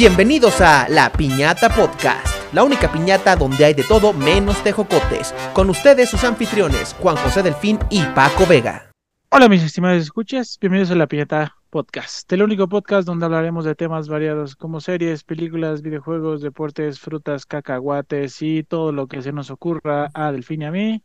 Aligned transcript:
Bienvenidos 0.00 0.60
a 0.60 0.88
La 0.88 1.10
Piñata 1.10 1.68
Podcast, 1.70 2.54
la 2.54 2.62
única 2.62 2.92
piñata 2.92 3.34
donde 3.34 3.64
hay 3.64 3.74
de 3.74 3.82
todo 3.82 4.12
menos 4.12 4.62
tejocotes. 4.62 5.34
Con 5.52 5.70
ustedes 5.70 6.08
sus 6.08 6.22
anfitriones, 6.22 6.94
Juan 7.00 7.16
José 7.16 7.42
Delfín 7.42 7.80
y 7.90 8.04
Paco 8.14 8.46
Vega. 8.46 8.92
Hola 9.32 9.48
mis 9.48 9.64
estimados 9.64 10.00
escuchas, 10.00 10.56
bienvenidos 10.60 10.92
a 10.92 10.94
La 10.94 11.08
Piñata 11.08 11.56
Podcast, 11.68 12.32
el 12.32 12.44
único 12.44 12.68
podcast 12.68 13.08
donde 13.08 13.26
hablaremos 13.26 13.64
de 13.64 13.74
temas 13.74 14.08
variados 14.08 14.54
como 14.54 14.80
series, 14.80 15.24
películas, 15.24 15.82
videojuegos, 15.82 16.42
deportes, 16.42 17.00
frutas, 17.00 17.44
cacahuates 17.44 18.40
y 18.40 18.62
todo 18.62 18.92
lo 18.92 19.08
que 19.08 19.20
se 19.20 19.32
nos 19.32 19.50
ocurra 19.50 20.12
a 20.14 20.30
Delfín 20.30 20.62
y 20.62 20.66
a 20.66 20.70
mí. 20.70 21.02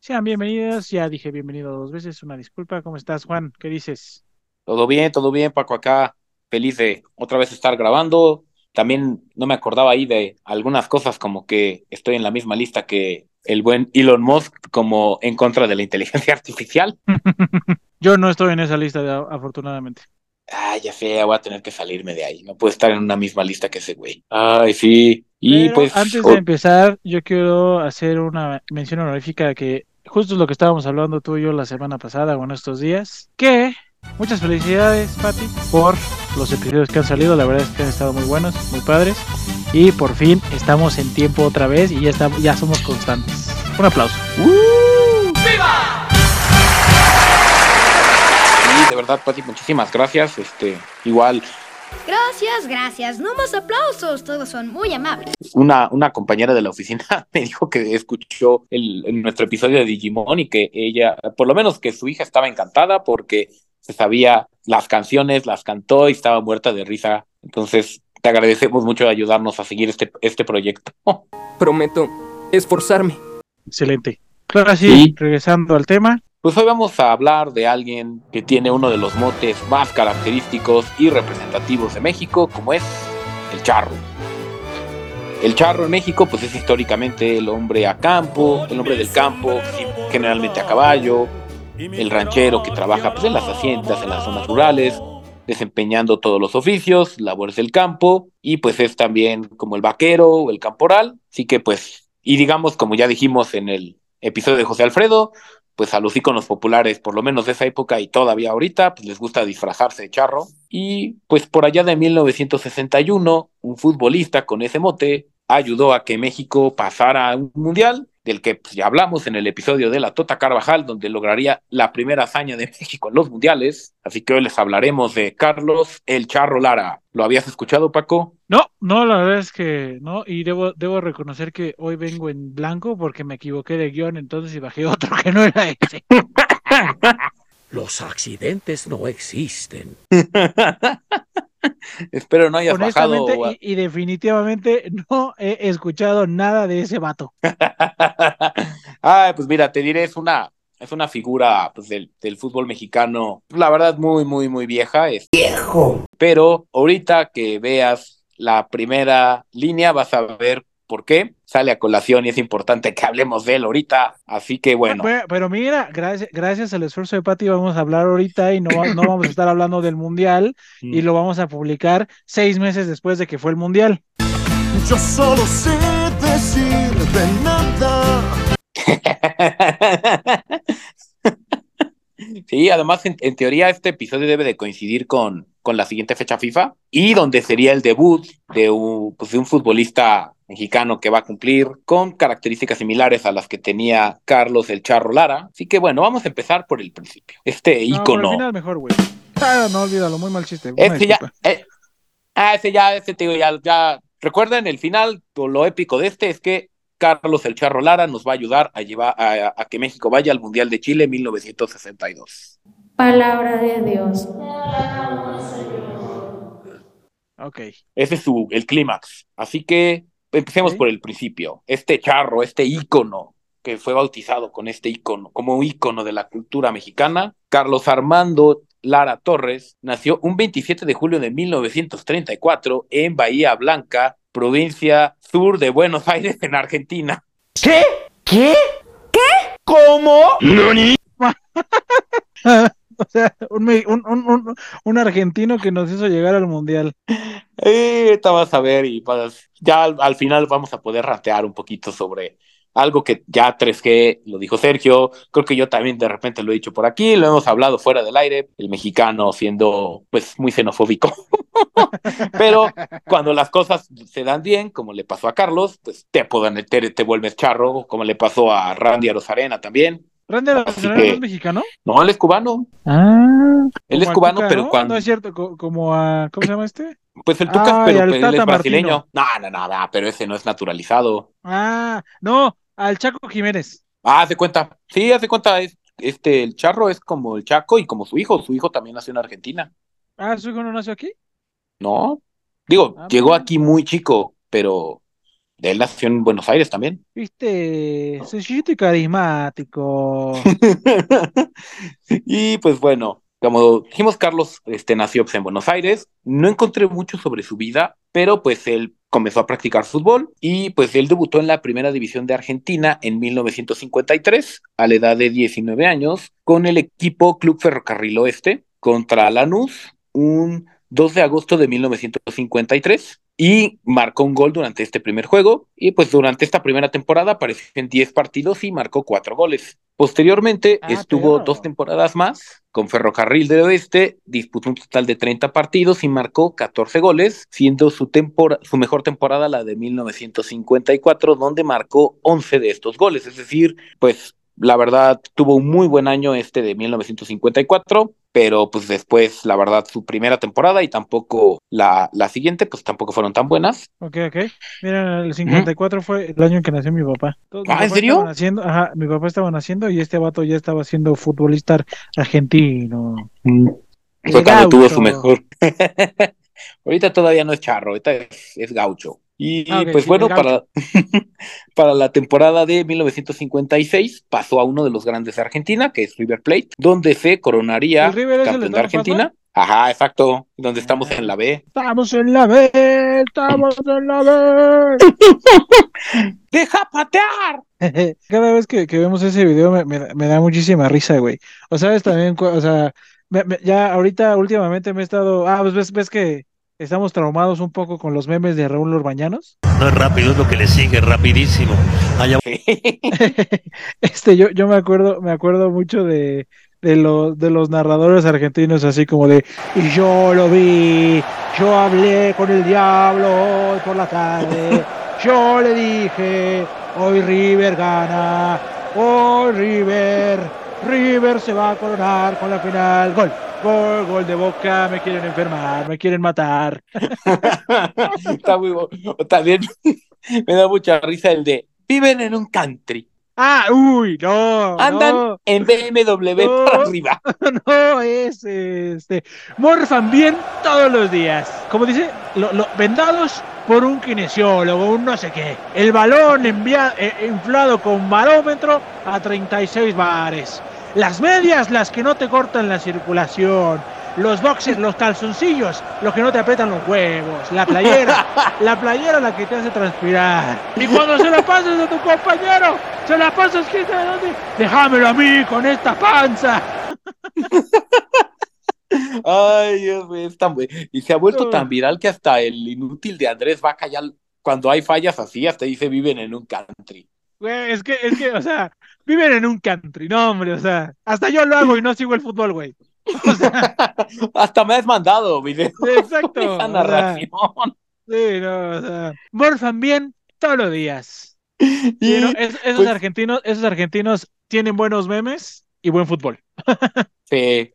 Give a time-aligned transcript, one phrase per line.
[0.00, 2.82] Sean bienvenidos, ya dije bienvenido dos veces, una disculpa.
[2.82, 3.52] ¿Cómo estás, Juan?
[3.60, 4.24] ¿Qué dices?
[4.64, 6.16] Todo bien, todo bien, Paco, acá
[6.50, 8.44] feliz de otra vez estar grabando.
[8.72, 12.86] También no me acordaba ahí de algunas cosas como que estoy en la misma lista
[12.86, 16.98] que el buen Elon Musk como en contra de la inteligencia artificial.
[18.00, 20.02] Yo no estoy en esa lista, afortunadamente.
[20.52, 22.42] Ay, ya sé, voy a tener que salirme de ahí.
[22.42, 24.22] No puedo estar en una misma lista que ese güey.
[24.28, 25.24] Ay, sí.
[25.40, 25.96] Y pues.
[25.96, 30.86] Antes de empezar, yo quiero hacer una mención honorífica que justo es lo que estábamos
[30.86, 33.74] hablando tú y yo la semana pasada o en estos días, que
[34.18, 35.96] muchas felicidades, Pati, por
[36.36, 39.16] los episodios que han salido, la verdad es que han estado muy buenos, muy padres,
[39.72, 43.50] y por fin estamos en tiempo otra vez y ya, estamos, ya somos constantes.
[43.78, 44.14] Un aplauso.
[44.38, 45.32] ¡Uh!
[45.32, 46.08] ¡Viva!
[48.62, 50.38] Sí, de verdad, Pati, muchísimas gracias.
[50.38, 51.42] Este, igual
[52.06, 53.18] Gracias, gracias.
[53.18, 55.34] No más aplausos, todos son muy amables.
[55.54, 60.38] Una, una compañera de la oficina me dijo que escuchó el, nuestro episodio de Digimon
[60.38, 63.48] y que ella, por lo menos que su hija estaba encantada porque
[63.84, 67.26] se sabía las canciones, las cantó y estaba muerta de risa.
[67.42, 70.92] Entonces, te agradecemos mucho de ayudarnos a seguir este, este proyecto.
[71.58, 72.08] Prometo
[72.50, 73.14] esforzarme.
[73.66, 74.20] Excelente.
[74.46, 78.88] Claro, sí, regresando al tema, pues hoy vamos a hablar de alguien que tiene uno
[78.88, 82.82] de los motes más característicos y representativos de México, como es
[83.52, 83.90] el charro.
[85.42, 89.60] El charro en México, pues es históricamente el hombre a campo, el hombre del campo,
[90.10, 91.28] generalmente a caballo,
[91.78, 95.00] el ranchero que trabaja pues, en las haciendas, en las zonas rurales,
[95.46, 100.50] desempeñando todos los oficios, labores del campo, y pues es también como el vaquero o
[100.50, 101.18] el camporal.
[101.30, 105.32] Así que pues, y digamos, como ya dijimos en el episodio de José Alfredo,
[105.76, 109.08] pues a los íconos populares, por lo menos de esa época y todavía ahorita, pues
[109.08, 110.46] les gusta disfrazarse de charro.
[110.68, 116.74] Y pues por allá de 1961, un futbolista con ese mote ayudó a que México
[116.76, 120.38] pasara a un mundial del que pues, ya hablamos en el episodio de la Tota
[120.38, 123.94] Carvajal, donde lograría la primera hazaña de México en los mundiales.
[124.02, 127.00] Así que hoy les hablaremos de Carlos El Charro Lara.
[127.12, 128.36] ¿Lo habías escuchado, Paco?
[128.48, 132.54] No, no, la verdad es que no, y debo, debo reconocer que hoy vengo en
[132.54, 136.04] blanco porque me equivoqué de guion, entonces y bajé otro que no era ese.
[137.70, 139.96] Los accidentes no existen.
[142.12, 143.26] Espero no hayas bajado.
[143.60, 147.32] Y, y, definitivamente no he escuchado nada de ese vato.
[149.02, 153.42] Ay, pues mira, te diré, es una, es una figura pues, del, del, fútbol mexicano,
[153.48, 155.08] la verdad, muy, muy, muy vieja.
[155.08, 156.04] Es viejo.
[156.18, 162.26] Pero ahorita que veas la primera línea, vas a ver por qué sale a colación
[162.26, 164.16] y es importante que hablemos de él ahorita.
[164.26, 165.04] Así que bueno.
[165.28, 169.02] Pero, mira, gracias, gracias al esfuerzo de Pati vamos a hablar ahorita y no, no
[169.02, 173.26] vamos a estar hablando del Mundial y lo vamos a publicar seis meses después de
[173.26, 174.02] que fue el Mundial.
[174.88, 175.70] Yo solo sé
[176.20, 178.22] decir de nada.
[182.46, 186.74] Sí, además en, teoría este episodio debe de coincidir con, con la siguiente fecha FIFA
[186.90, 191.24] y donde sería el debut de un, pues de un futbolista mexicano que va a
[191.24, 195.48] cumplir con características similares a las que tenía Carlos el Charro Lara.
[195.50, 197.38] Así que bueno, vamos a empezar por el principio.
[197.44, 198.22] Este icono.
[198.22, 198.94] No, final mejor, güey.
[199.36, 200.72] Ah, no olvídalo, muy mal chiste.
[200.76, 201.64] Este ya, eh,
[202.34, 204.00] ah, ese ya, ese te ya, ya.
[204.20, 206.70] Recuerden, el final, lo épico de este es que
[207.04, 210.32] Carlos el Charro Lara nos va a ayudar a llevar a, a que México vaya
[210.32, 212.60] al Mundial de Chile 1962.
[212.96, 214.26] Palabra de Dios.
[217.36, 217.60] Ok.
[217.94, 219.26] Ese es su, el clímax.
[219.36, 221.62] Así que empecemos por el principio.
[221.66, 226.72] Este charro, este ícono que fue bautizado con este ícono, como ícono de la cultura
[226.72, 234.16] mexicana, Carlos Armando Lara Torres, nació un 27 de julio de 1934 en Bahía Blanca,
[234.34, 237.24] provincia sur de Buenos Aires, en Argentina.
[237.54, 237.82] ¿Qué?
[238.24, 238.52] ¿Qué?
[239.12, 239.20] ¿Qué?
[239.64, 240.36] ¿Cómo?
[240.40, 240.96] ¿Nani?
[242.96, 244.54] O sea, un, un,
[244.84, 246.92] un, argentino que nos hizo llegar al mundial.
[247.60, 251.90] Eh, vas a ver y pues, ya al, final vamos a poder ratear un poquito
[251.90, 252.38] sobre
[252.74, 256.54] algo que ya 3G lo dijo Sergio, creo que yo también de repente lo he
[256.56, 261.12] dicho por aquí, lo hemos hablado fuera del aire, el mexicano siendo pues muy xenofóbico.
[262.32, 262.66] Pero
[263.06, 266.24] cuando las cosas se dan bien, como le pasó a Carlos, pues te,
[266.68, 271.14] te, te vuelves charro, como le pasó a Randy Arozarena también Randy Arozarena que- no
[271.14, 271.62] es mexicano.
[271.84, 272.66] No, él es cubano.
[272.86, 273.66] Ah.
[273.88, 274.68] Él es cubano, Tuca, pero ¿no?
[274.70, 274.94] cuando.
[274.94, 276.28] No es cierto, co- como a.
[276.32, 276.96] ¿Cómo se llama este?
[277.24, 279.06] Pues el Tuca, Ah, pero, él es brasileño.
[279.12, 281.32] No, no, no, no, pero ese no es naturalizado.
[281.44, 283.84] Ah, no, al Chaco Jiménez.
[284.02, 284.78] Ah, haz de cuenta.
[284.88, 285.60] Sí, haz de cuenta.
[285.60, 288.42] Es, este, el Charro es como el Chaco y como su hijo.
[288.42, 289.72] Su hijo también nació en Argentina.
[290.16, 291.12] Ah, su hijo no nació aquí.
[291.80, 292.20] No.
[292.66, 295.02] Digo, Ah, llegó aquí muy chico, pero
[295.58, 297.04] él nació en Buenos Aires también.
[297.14, 300.34] Viste, sencillito y carismático.
[302.08, 306.08] y pues bueno, como dijimos, Carlos este, nació pues, en Buenos Aires.
[306.22, 310.96] No encontré mucho sobre su vida, pero pues él comenzó a practicar fútbol y pues
[310.96, 315.86] él debutó en la primera división de Argentina en 1953 a la edad de 19
[315.86, 323.20] años con el equipo Club Ferrocarril Oeste contra Lanús un 2 de agosto de 1953
[323.36, 327.66] y marcó un gol durante este primer juego y pues durante esta primera temporada apareció
[327.76, 329.78] en 10 partidos y marcó 4 goles.
[329.96, 335.14] Posteriormente Ah, estuvo pero- dos temporadas más con Ferrocarril del Oeste, disputó un total de
[335.14, 338.10] 30 partidos y marcó 14 goles, siendo su,
[338.62, 343.26] su mejor temporada la de 1954, donde marcó 11 de estos goles.
[343.28, 348.88] Es decir, pues la verdad tuvo un muy buen año este de 1954, pero pues
[348.88, 353.48] después, la verdad, su primera temporada y tampoco la, la siguiente, pues tampoco fueron tan
[353.48, 353.90] buenas.
[354.00, 354.36] Ok, ok.
[354.82, 357.36] Mira, el 54 fue el año en que nació mi papá.
[357.48, 358.26] Todos mis Ah, ¿en serio?
[358.26, 361.84] Haciendo, ajá, mi papá estaba naciendo y este vato ya estaba siendo futbolista
[362.16, 363.30] argentino.
[363.42, 365.44] Fue El cuando tuvo su mejor.
[366.84, 369.20] ahorita todavía no es charro, ahorita es, es gaucho.
[369.46, 370.64] Y Ah, ok, pues sí, bueno, para,
[371.74, 376.16] para la temporada de 1956 pasó a uno de los grandes de Argentina, que es
[376.16, 379.32] River Plate, donde se coronaría ¿El River es el campeón de Argentina.
[379.56, 381.62] Ajá, exacto, donde estamos en la B.
[381.66, 382.70] Estamos en la B,
[383.24, 384.96] estamos en la B.
[386.50, 387.60] ¡Deja patear!
[388.28, 391.38] Cada vez que, que vemos ese video me, me da- me da muchísima risa, güey.
[391.70, 392.92] O sabes también, o sea,
[393.28, 396.46] me- me- ya ahorita últimamente me he estado, ah, pues ves, ves que
[396.78, 399.58] estamos traumados un poco con los memes de Raúl Orbañanos.
[399.78, 401.74] No es rápido, es lo que le sigue, rapidísimo.
[402.18, 402.38] Allá
[404.00, 406.48] Este, yo, yo me acuerdo, me acuerdo mucho de,
[406.82, 409.44] de los, de los narradores argentinos, así como de,
[409.76, 411.22] y yo lo vi,
[411.58, 413.28] yo hablé con el diablo
[413.72, 414.84] hoy por la tarde,
[415.24, 416.66] yo le dije,
[416.98, 418.60] hoy River gana,
[418.96, 420.40] hoy River,
[420.84, 423.30] River se va a coronar con la final, gol,
[423.62, 426.82] gol, gol de boca, me quieren enfermar, me quieren matar.
[428.30, 429.14] Está muy bueno.
[429.28, 429.60] También
[430.46, 435.40] me da mucha risa el de viven en un country, Ah, uy, no, andan no.
[435.44, 436.64] en BMW No.
[436.66, 437.20] para arriba.
[437.66, 439.24] No, es este.
[439.58, 441.50] Morfan bien todos los días.
[441.68, 445.56] Como dice, lo, lo- vendados por un kinesiólogo, un no sé qué.
[445.74, 450.62] El balón envia- eh, inflado con barómetro a 36 bares.
[450.94, 453.80] Las medias, las que no te cortan la circulación.
[454.16, 457.50] Los boxers, los calzoncillos, los que no te apretan los huevos.
[457.50, 458.24] La playera,
[458.60, 460.56] la playera la que te hace transpirar.
[460.76, 464.32] Y cuando se la pasas a tu compañero, se la pasas, ¿quién sabe dónde?
[464.56, 466.62] Déjamelo a mí con esta panza.
[469.24, 470.54] Ay, Dios mío, es tan
[470.92, 474.00] Y se ha vuelto tan viral que hasta el inútil de Andrés Vaca ya,
[474.42, 477.08] cuando hay fallas así, hasta dice viven en un country.
[477.44, 478.72] Güey, es que, es que, o sea,
[479.04, 482.14] viven en un country, no, hombre, o sea, hasta yo lo hago y no sigo
[482.14, 482.74] el fútbol, güey.
[483.26, 483.74] O sea,
[484.34, 486.40] Hasta me has mandado video sí, exacto.
[486.40, 487.28] o esa sea, narración.
[488.08, 491.36] sí, no, o sea, morfan bien todos los días.
[491.58, 491.66] Y,
[492.00, 496.40] Sí, no, es- esos pues- argentinos, esos argentinos tienen buenos memes y buen fútbol.
[497.30, 497.72] Sí,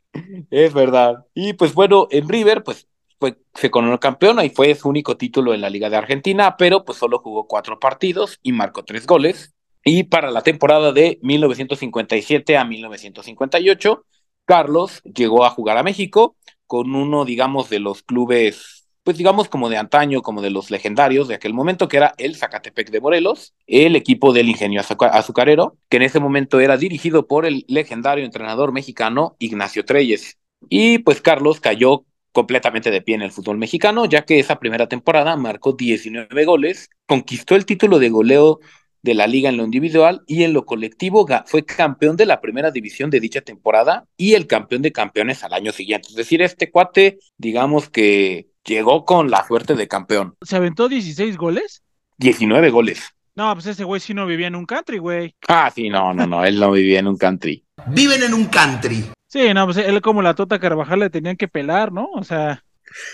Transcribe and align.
es 0.51 0.73
verdad. 0.73 1.25
Y 1.33 1.53
pues 1.53 1.73
bueno, 1.73 2.07
en 2.11 2.29
River, 2.29 2.63
pues 2.63 2.87
fue, 3.19 3.37
se 3.55 3.69
coronó 3.71 3.99
campeón 3.99 4.39
y 4.43 4.49
fue 4.49 4.73
su 4.75 4.87
único 4.89 5.17
título 5.17 5.53
en 5.53 5.61
la 5.61 5.69
Liga 5.71 5.89
de 5.89 5.97
Argentina, 5.97 6.55
pero 6.55 6.85
pues 6.85 6.97
solo 6.99 7.17
jugó 7.19 7.47
cuatro 7.47 7.79
partidos 7.79 8.39
y 8.43 8.51
marcó 8.51 8.83
tres 8.85 9.05
goles. 9.07 9.53
Y 9.91 10.03
para 10.03 10.29
la 10.29 10.43
temporada 10.43 10.91
de 10.91 11.17
1957 11.23 12.57
a 12.57 12.63
1958, 12.63 14.05
Carlos 14.45 15.01
llegó 15.03 15.45
a 15.45 15.49
jugar 15.49 15.77
a 15.77 15.83
México 15.83 16.35
con 16.67 16.93
uno, 16.93 17.25
digamos, 17.25 17.71
de 17.71 17.79
los 17.79 18.03
clubes, 18.03 18.87
pues 19.01 19.17
digamos 19.17 19.49
como 19.49 19.67
de 19.67 19.77
antaño, 19.77 20.21
como 20.21 20.43
de 20.43 20.51
los 20.51 20.69
legendarios 20.69 21.27
de 21.27 21.33
aquel 21.33 21.55
momento, 21.55 21.87
que 21.87 21.97
era 21.97 22.13
el 22.19 22.35
Zacatepec 22.35 22.91
de 22.91 23.01
Morelos, 23.01 23.55
el 23.65 23.95
equipo 23.95 24.31
del 24.31 24.49
Ingenio 24.49 24.79
Azuca- 24.79 25.09
Azucarero, 25.09 25.75
que 25.89 25.97
en 25.97 26.03
ese 26.03 26.19
momento 26.19 26.59
era 26.59 26.77
dirigido 26.77 27.25
por 27.25 27.47
el 27.47 27.65
legendario 27.67 28.25
entrenador 28.25 28.71
mexicano 28.71 29.35
Ignacio 29.39 29.85
Treyes. 29.85 30.37
Y 30.69 30.99
pues 30.99 31.19
Carlos 31.19 31.59
cayó 31.59 32.05
completamente 32.31 32.91
de 32.91 33.01
pie 33.01 33.15
en 33.15 33.23
el 33.23 33.31
fútbol 33.31 33.57
mexicano, 33.57 34.05
ya 34.05 34.23
que 34.23 34.37
esa 34.39 34.59
primera 34.59 34.87
temporada 34.87 35.35
marcó 35.35 35.73
19 35.73 36.45
goles, 36.45 36.91
conquistó 37.07 37.55
el 37.55 37.65
título 37.65 37.97
de 37.97 38.09
goleo 38.09 38.59
de 39.01 39.13
la 39.13 39.27
liga 39.27 39.49
en 39.49 39.57
lo 39.57 39.63
individual 39.63 40.23
y 40.27 40.43
en 40.43 40.53
lo 40.53 40.65
colectivo 40.65 41.27
fue 41.45 41.65
campeón 41.65 42.15
de 42.17 42.25
la 42.25 42.41
primera 42.41 42.71
división 42.71 43.09
de 43.09 43.19
dicha 43.19 43.41
temporada 43.41 44.05
y 44.17 44.33
el 44.33 44.47
campeón 44.47 44.81
de 44.81 44.91
campeones 44.91 45.43
al 45.43 45.53
año 45.53 45.71
siguiente. 45.71 46.09
Es 46.09 46.15
decir, 46.15 46.41
este 46.41 46.69
cuate, 46.71 47.19
digamos 47.37 47.89
que 47.89 48.49
llegó 48.65 49.05
con 49.05 49.29
la 49.29 49.45
suerte 49.47 49.75
de 49.75 49.87
campeón. 49.87 50.35
¿Se 50.41 50.55
aventó 50.55 50.89
16 50.89 51.37
goles? 51.37 51.83
19 52.17 52.69
goles. 52.69 53.13
No, 53.35 53.53
pues 53.53 53.67
ese 53.67 53.85
güey 53.85 54.01
sí 54.01 54.13
no 54.13 54.25
vivía 54.25 54.47
en 54.47 54.55
un 54.55 54.65
country, 54.65 54.97
güey. 54.97 55.33
Ah, 55.47 55.71
sí, 55.73 55.89
no, 55.89 56.13
no, 56.13 56.27
no, 56.27 56.43
él 56.43 56.59
no 56.59 56.71
vivía 56.71 56.99
en 56.99 57.07
un 57.07 57.17
country. 57.17 57.63
Viven 57.87 58.23
en 58.23 58.33
un 58.33 58.45
country. 58.45 59.05
Sí, 59.27 59.53
no, 59.53 59.65
pues 59.65 59.77
él 59.77 60.01
como 60.01 60.21
la 60.21 60.33
Tota 60.33 60.59
Carvajal 60.59 60.99
le 60.99 61.09
tenían 61.09 61.37
que 61.37 61.47
pelar, 61.47 61.91
¿no? 61.91 62.09
O 62.13 62.23
sea, 62.23 62.63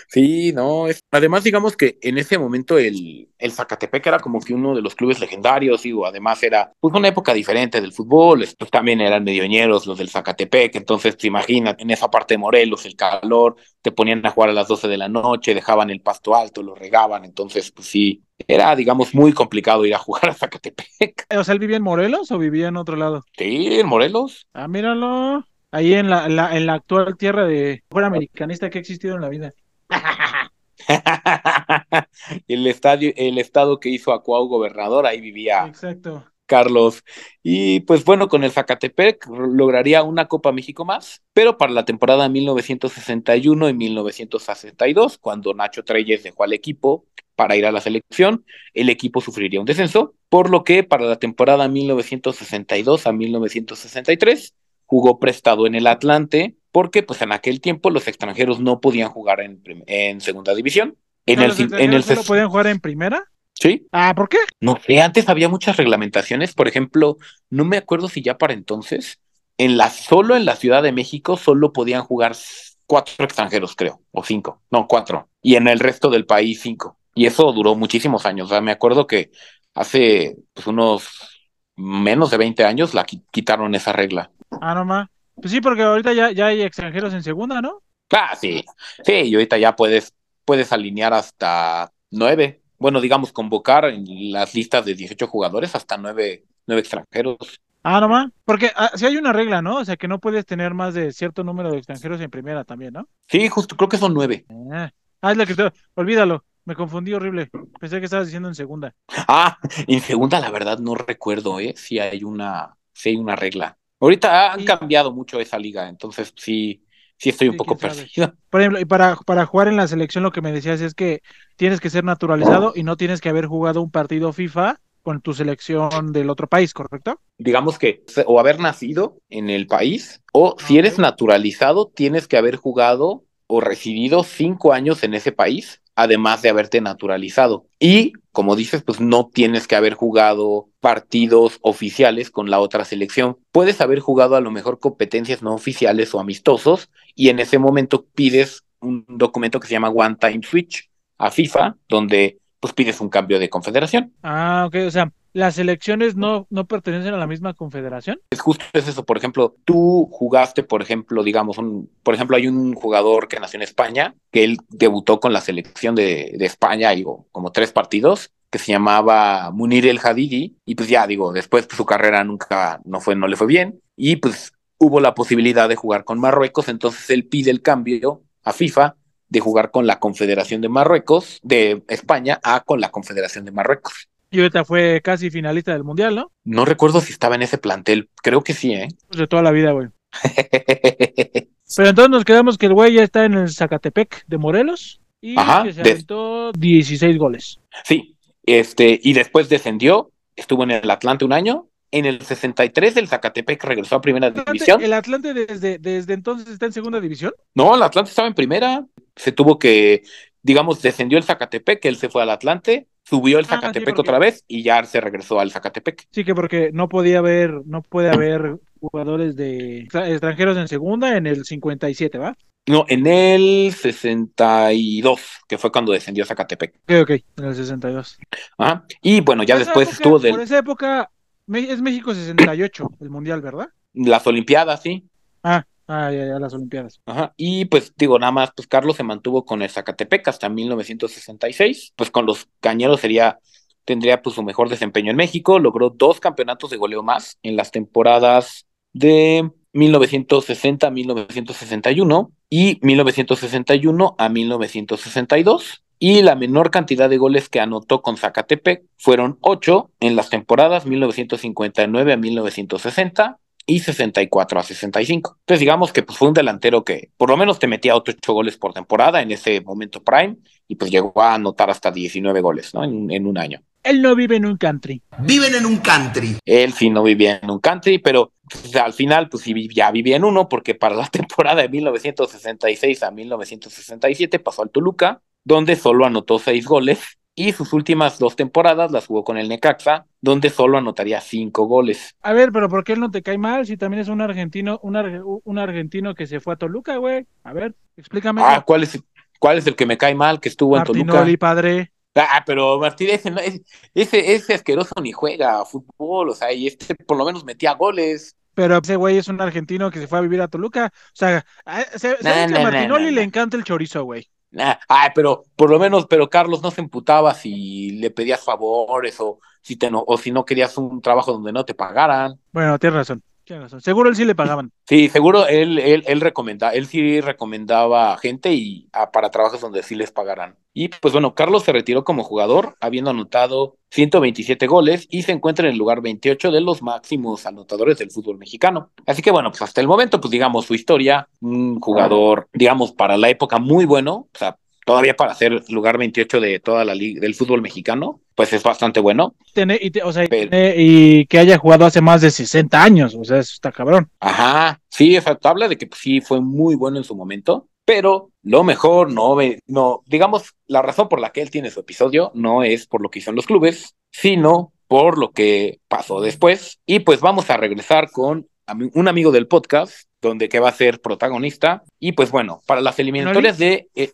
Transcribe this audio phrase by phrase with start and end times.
[0.08, 1.00] Sí, no, es...
[1.10, 4.94] además digamos que en ese momento el, el Zacatepec era como que uno de los
[4.94, 9.86] clubes legendarios, digo, además era pues una época diferente del fútbol, pues también eran medioñeros
[9.86, 14.24] los del Zacatepec, entonces te imaginas, en esa parte de Morelos, el calor, te ponían
[14.26, 17.70] a jugar a las 12 de la noche, dejaban el pasto alto, lo regaban, entonces
[17.72, 21.26] pues sí, era digamos muy complicado ir a jugar a Zacatepec.
[21.36, 23.24] O sea, ¿él vivía en Morelos o vivía en otro lado?
[23.36, 24.46] Sí, en Morelos.
[24.52, 25.44] Ah, míralo.
[25.70, 29.14] Ahí en la, en la, en la actual tierra de fuera americanista que ha existido
[29.14, 29.52] en la vida.
[32.48, 36.24] el estadio, el estado que hizo a Cuau gobernador, ahí vivía Exacto.
[36.46, 37.04] Carlos.
[37.42, 42.28] Y pues bueno, con el Zacatepec lograría una Copa México más, pero para la temporada
[42.28, 48.88] 1961 y 1962, cuando Nacho Treyes dejó al equipo para ir a la selección, el
[48.88, 54.54] equipo sufriría un descenso, por lo que para la temporada 1962 a 1963
[54.86, 59.40] jugó prestado en el Atlante, porque pues en aquel tiempo los extranjeros no podían jugar
[59.40, 60.94] en, en segunda división.
[61.24, 63.24] En el, ¿Los en el solo podían jugar en primera?
[63.54, 63.86] Sí.
[63.92, 64.36] Ah, ¿por qué?
[64.60, 67.16] No sé, antes había muchas reglamentaciones, por ejemplo,
[67.48, 69.20] no me acuerdo si ya para entonces,
[69.56, 72.36] en la, solo en la Ciudad de México solo podían jugar
[72.84, 76.98] cuatro extranjeros, creo, o cinco, no, cuatro, y en el resto del país cinco.
[77.14, 78.48] Y eso duró muchísimos años.
[78.48, 79.30] O sea, me acuerdo que
[79.72, 81.08] hace pues, unos
[81.74, 84.30] menos de 20 años la qui- quitaron esa regla.
[84.60, 85.08] Ah, no más.
[85.36, 87.82] Pues sí, porque ahorita ya, ya hay extranjeros en segunda, ¿no?
[88.10, 88.64] Ah, sí,
[89.04, 90.14] sí, y ahorita ya puedes,
[90.44, 92.62] puedes alinear hasta nueve.
[92.78, 97.36] Bueno, digamos, convocar en las listas de 18 jugadores hasta nueve, nueve extranjeros.
[97.82, 98.30] Ah, no más.
[98.44, 99.78] Porque ah, sí hay una regla, ¿no?
[99.78, 102.92] O sea, que no puedes tener más de cierto número de extranjeros en primera también,
[102.94, 103.08] ¿no?
[103.28, 104.44] Sí, justo, creo que son nueve.
[104.72, 104.90] Ah,
[105.22, 105.72] ah, es la que te...
[105.94, 106.44] Olvídalo.
[106.64, 107.48] Me confundí horrible.
[107.78, 108.92] Pensé que estabas diciendo en segunda.
[109.28, 111.74] Ah, en segunda, la verdad, no recuerdo, ¿eh?
[111.76, 113.78] Si hay una, si hay una regla.
[114.00, 116.84] Ahorita han cambiado mucho esa liga, entonces sí,
[117.16, 118.34] sí estoy un Sí, poco perdido.
[118.50, 121.20] Por ejemplo, y para, para jugar en la selección lo que me decías es que
[121.56, 125.34] tienes que ser naturalizado y no tienes que haber jugado un partido FIFA con tu
[125.34, 127.20] selección del otro país, ¿correcto?
[127.38, 132.56] Digamos que o haber nacido en el país, o si eres naturalizado, tienes que haber
[132.56, 137.66] jugado o residido cinco años en ese país, además de haberte naturalizado.
[137.78, 143.38] Y, como dices, pues no tienes que haber jugado partidos oficiales con la otra selección.
[143.50, 148.04] Puedes haber jugado a lo mejor competencias no oficiales o amistosos, y en ese momento
[148.14, 153.08] pides un documento que se llama One Time Switch a FIFA, donde pues pides un
[153.08, 154.12] cambio de confederación.
[154.22, 158.18] Ah, ok, o sea, las selecciones no, no pertenecen a la misma confederación.
[158.30, 162.48] Es justo es eso, por ejemplo, tú jugaste, por ejemplo, digamos, un, por ejemplo, hay
[162.48, 166.92] un jugador que nació en España, que él debutó con la selección de, de España,
[166.92, 171.66] digo, como tres partidos, que se llamaba Munir El Hadidi, y pues ya, digo, después
[171.66, 175.68] pues, su carrera nunca, no fue, no le fue bien, y pues hubo la posibilidad
[175.68, 178.96] de jugar con Marruecos, entonces él pide el cambio a FIFA
[179.28, 184.08] de jugar con la Confederación de Marruecos, de España, a con la Confederación de Marruecos.
[184.36, 186.30] Y ahorita fue casi finalista del mundial, ¿no?
[186.44, 188.88] No recuerdo si estaba en ese plantel, creo que sí, ¿eh?
[189.08, 189.88] Pues de toda la vida, güey.
[191.76, 195.38] Pero entonces nos quedamos que el güey ya está en el Zacatepec de Morelos y
[195.38, 197.60] Ajá, que se de- aventó 16 goles.
[197.84, 201.68] Sí, este, y después descendió, estuvo en el Atlante un año.
[201.90, 204.82] En el 63 del Zacatepec regresó a primera división.
[204.82, 207.32] ¿El Atlante desde, desde entonces está en segunda división?
[207.54, 208.84] No, el Atlante estaba en primera.
[209.14, 210.02] Se tuvo que,
[210.42, 214.00] digamos, descendió el Zacatepec, él se fue al Atlante, subió el Ah, sí, Zacatepec porque-
[214.00, 216.06] otra vez y ya se regresó al Zacatepec.
[216.10, 221.16] Sí, que porque no podía haber, no puede haber jugadores de extra- extranjeros en segunda
[221.16, 222.36] en el 57, ¿va?
[222.68, 226.74] No, en el 62, que fue cuando descendió Zacatepec.
[226.88, 228.18] Ok, ok, en el 62.
[228.58, 228.84] Ajá.
[229.02, 231.10] Y bueno, ya Por después época- estuvo Por de esa época
[231.52, 233.68] es México 68, el mundial, ¿verdad?
[233.94, 235.04] las Olimpiadas, sí.
[235.42, 237.00] Ah, ah, ya, ya, las Olimpiadas.
[237.06, 237.32] Ajá.
[237.36, 241.92] Y pues digo, nada más, pues Carlos se mantuvo con el Zacatepec hasta 1966.
[241.96, 243.38] Pues con los cañeros sería,
[243.84, 245.58] tendría pues su mejor desempeño en México.
[245.58, 254.14] Logró dos campeonatos de goleo más en las temporadas de 1960 a 1961 y 1961
[254.18, 255.82] a 1962.
[255.98, 260.84] Y la menor cantidad de goles que anotó con Zacatepec fueron ocho en las temporadas
[260.84, 265.38] 1959 a 1960 y 64 a 65.
[265.40, 268.32] Entonces digamos que pues, fue un delantero que por lo menos te metía otros 8
[268.32, 270.36] goles por temporada en ese momento prime
[270.68, 272.84] y pues llegó a anotar hasta 19 goles ¿no?
[272.84, 273.60] en, en un año.
[273.82, 275.00] Él no vive en un country.
[275.20, 276.38] Viven en un country.
[276.44, 280.24] Él sí no vivía en un country, pero pues, al final pues ya vivía en
[280.24, 286.38] uno porque para la temporada de 1966 a 1967 pasó al Toluca, donde solo anotó
[286.38, 291.20] 6 goles y sus últimas dos temporadas las jugó con el Necaxa, donde solo anotaría
[291.20, 292.16] 5 goles.
[292.22, 294.80] A ver, pero ¿por qué él no te cae mal si también es un argentino,
[294.82, 294.96] un,
[295.44, 297.26] un argentino que se fue a Toluca, güey?
[297.44, 298.40] A ver, explícame.
[298.42, 298.98] Ah, ¿cuál es,
[299.38, 301.26] ¿Cuál es el que me cae mal que estuvo en Toluca?
[301.38, 301.92] Padre.
[302.14, 307.26] Ah, pero Martín, ese, ese, asqueroso ni juega fútbol, o sea, y este por lo
[307.26, 308.34] menos metía goles.
[308.54, 310.90] Pero ese güey es un argentino que se fue a vivir a Toluca.
[310.94, 314.26] O sea, a- se, que a Martinoli le encanta el chorizo, güey.
[314.50, 319.20] Nah, ay, pero por lo menos, pero Carlos no se emputaba si le pedías favores
[319.20, 322.40] o si te no, o si no querías un trabajo donde no te pagaran.
[322.52, 323.22] Bueno, tienes razón.
[323.80, 324.72] Seguro él sí le pagaban.
[324.88, 329.82] Sí, seguro él, él, él recomenda, él sí recomendaba a gente y para trabajos donde
[329.82, 330.56] sí les pagaran.
[330.72, 335.66] Y pues bueno, Carlos se retiró como jugador, habiendo anotado 127 goles y se encuentra
[335.66, 338.90] en el lugar 28 de los máximos anotadores del fútbol mexicano.
[339.06, 343.16] Así que bueno, pues hasta el momento, pues digamos su historia, un jugador, digamos, para
[343.16, 344.56] la época muy bueno, o sea,
[344.86, 349.00] todavía para ser lugar 28 de toda la liga del fútbol mexicano, pues es bastante
[349.00, 349.34] bueno.
[349.80, 352.82] Y, te- o sea, y Pero- tener- y que haya jugado hace más de 60
[352.82, 353.14] años.
[353.18, 354.08] O sea, eso está cabrón.
[354.20, 358.30] Ajá, sí, exacto, habla de que pues, sí fue muy bueno en su momento, pero
[358.44, 362.62] lo mejor no, no, digamos, la razón por la que él tiene su episodio no
[362.62, 366.78] es por lo que hizo en los clubes, sino por lo que pasó después.
[366.86, 368.46] Y pues vamos a regresar con
[368.94, 371.82] un amigo del podcast, donde que va a ser protagonista.
[371.98, 373.88] Y pues bueno, para las eliminatorias de...
[373.96, 374.12] Eh.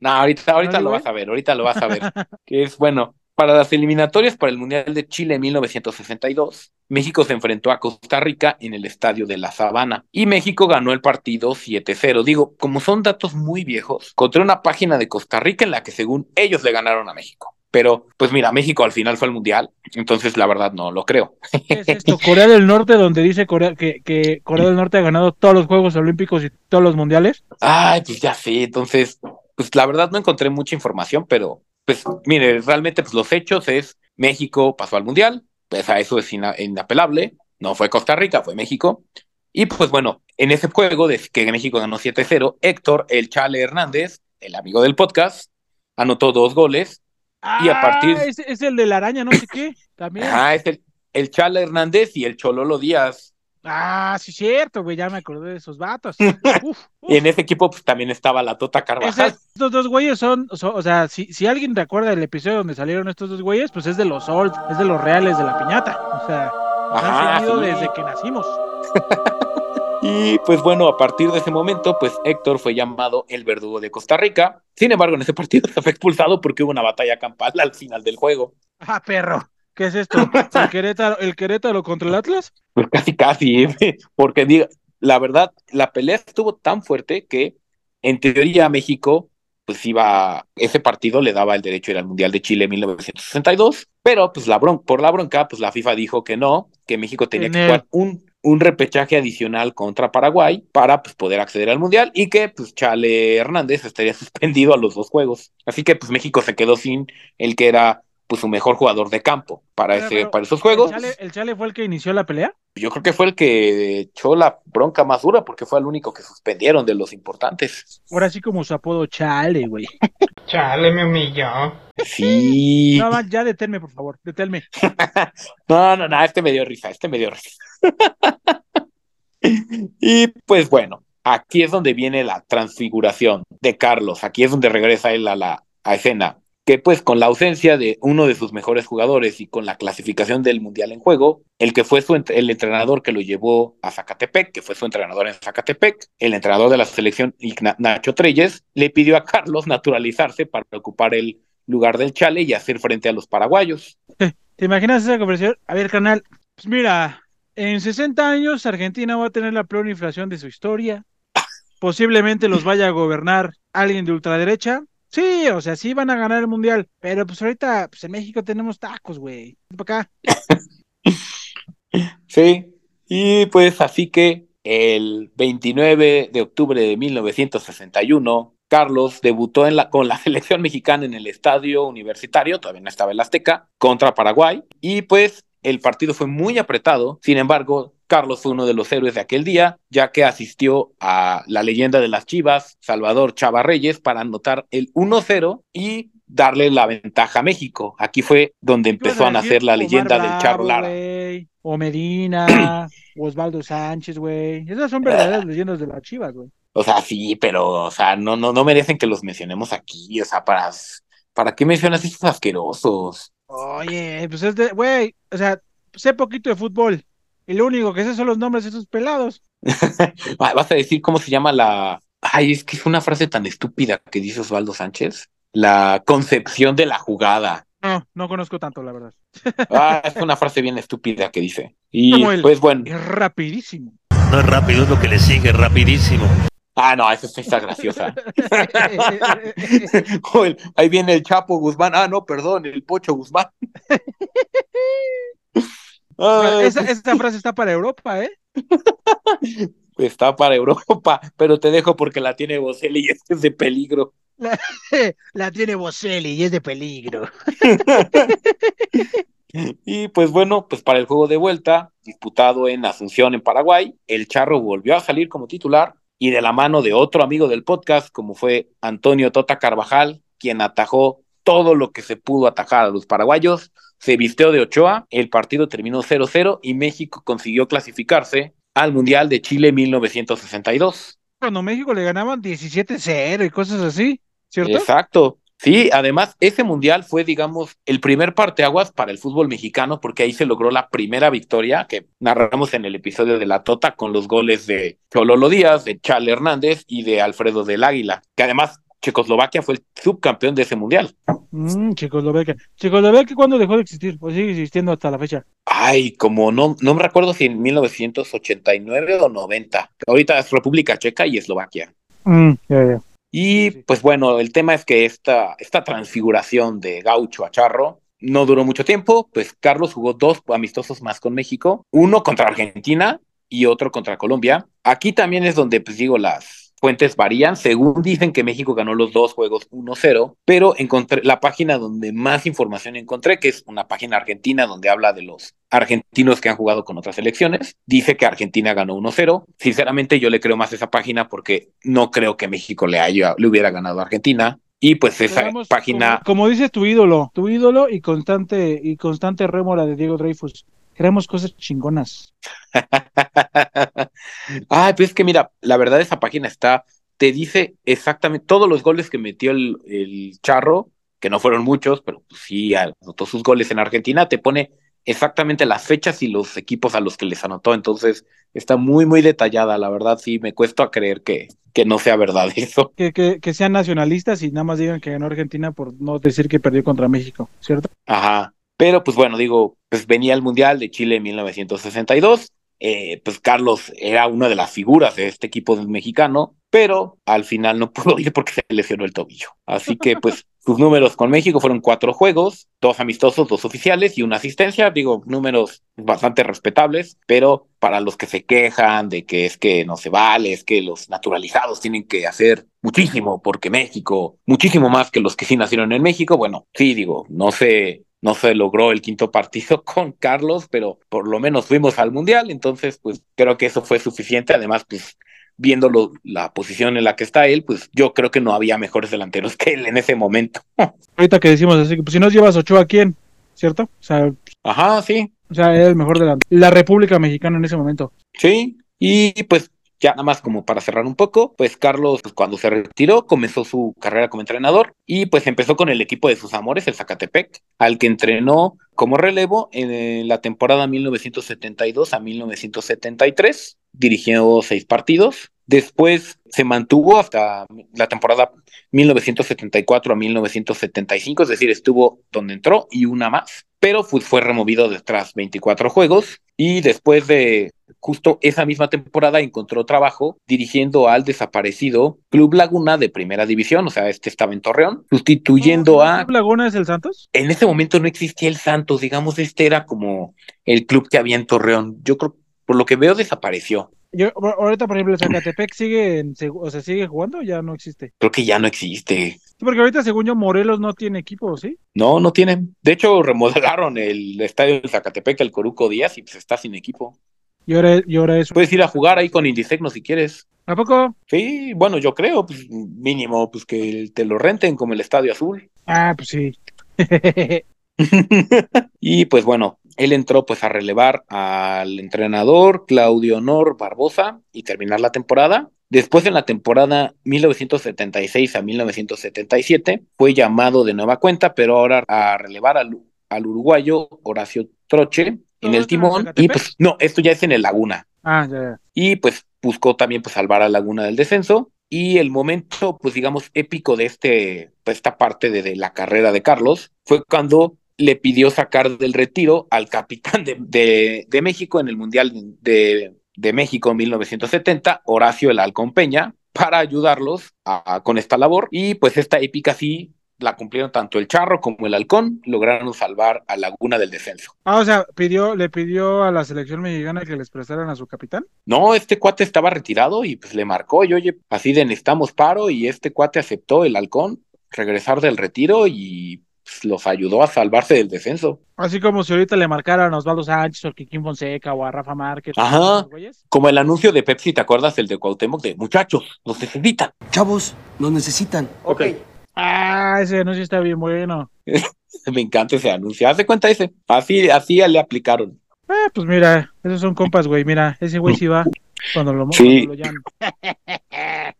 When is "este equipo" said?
385.26-385.74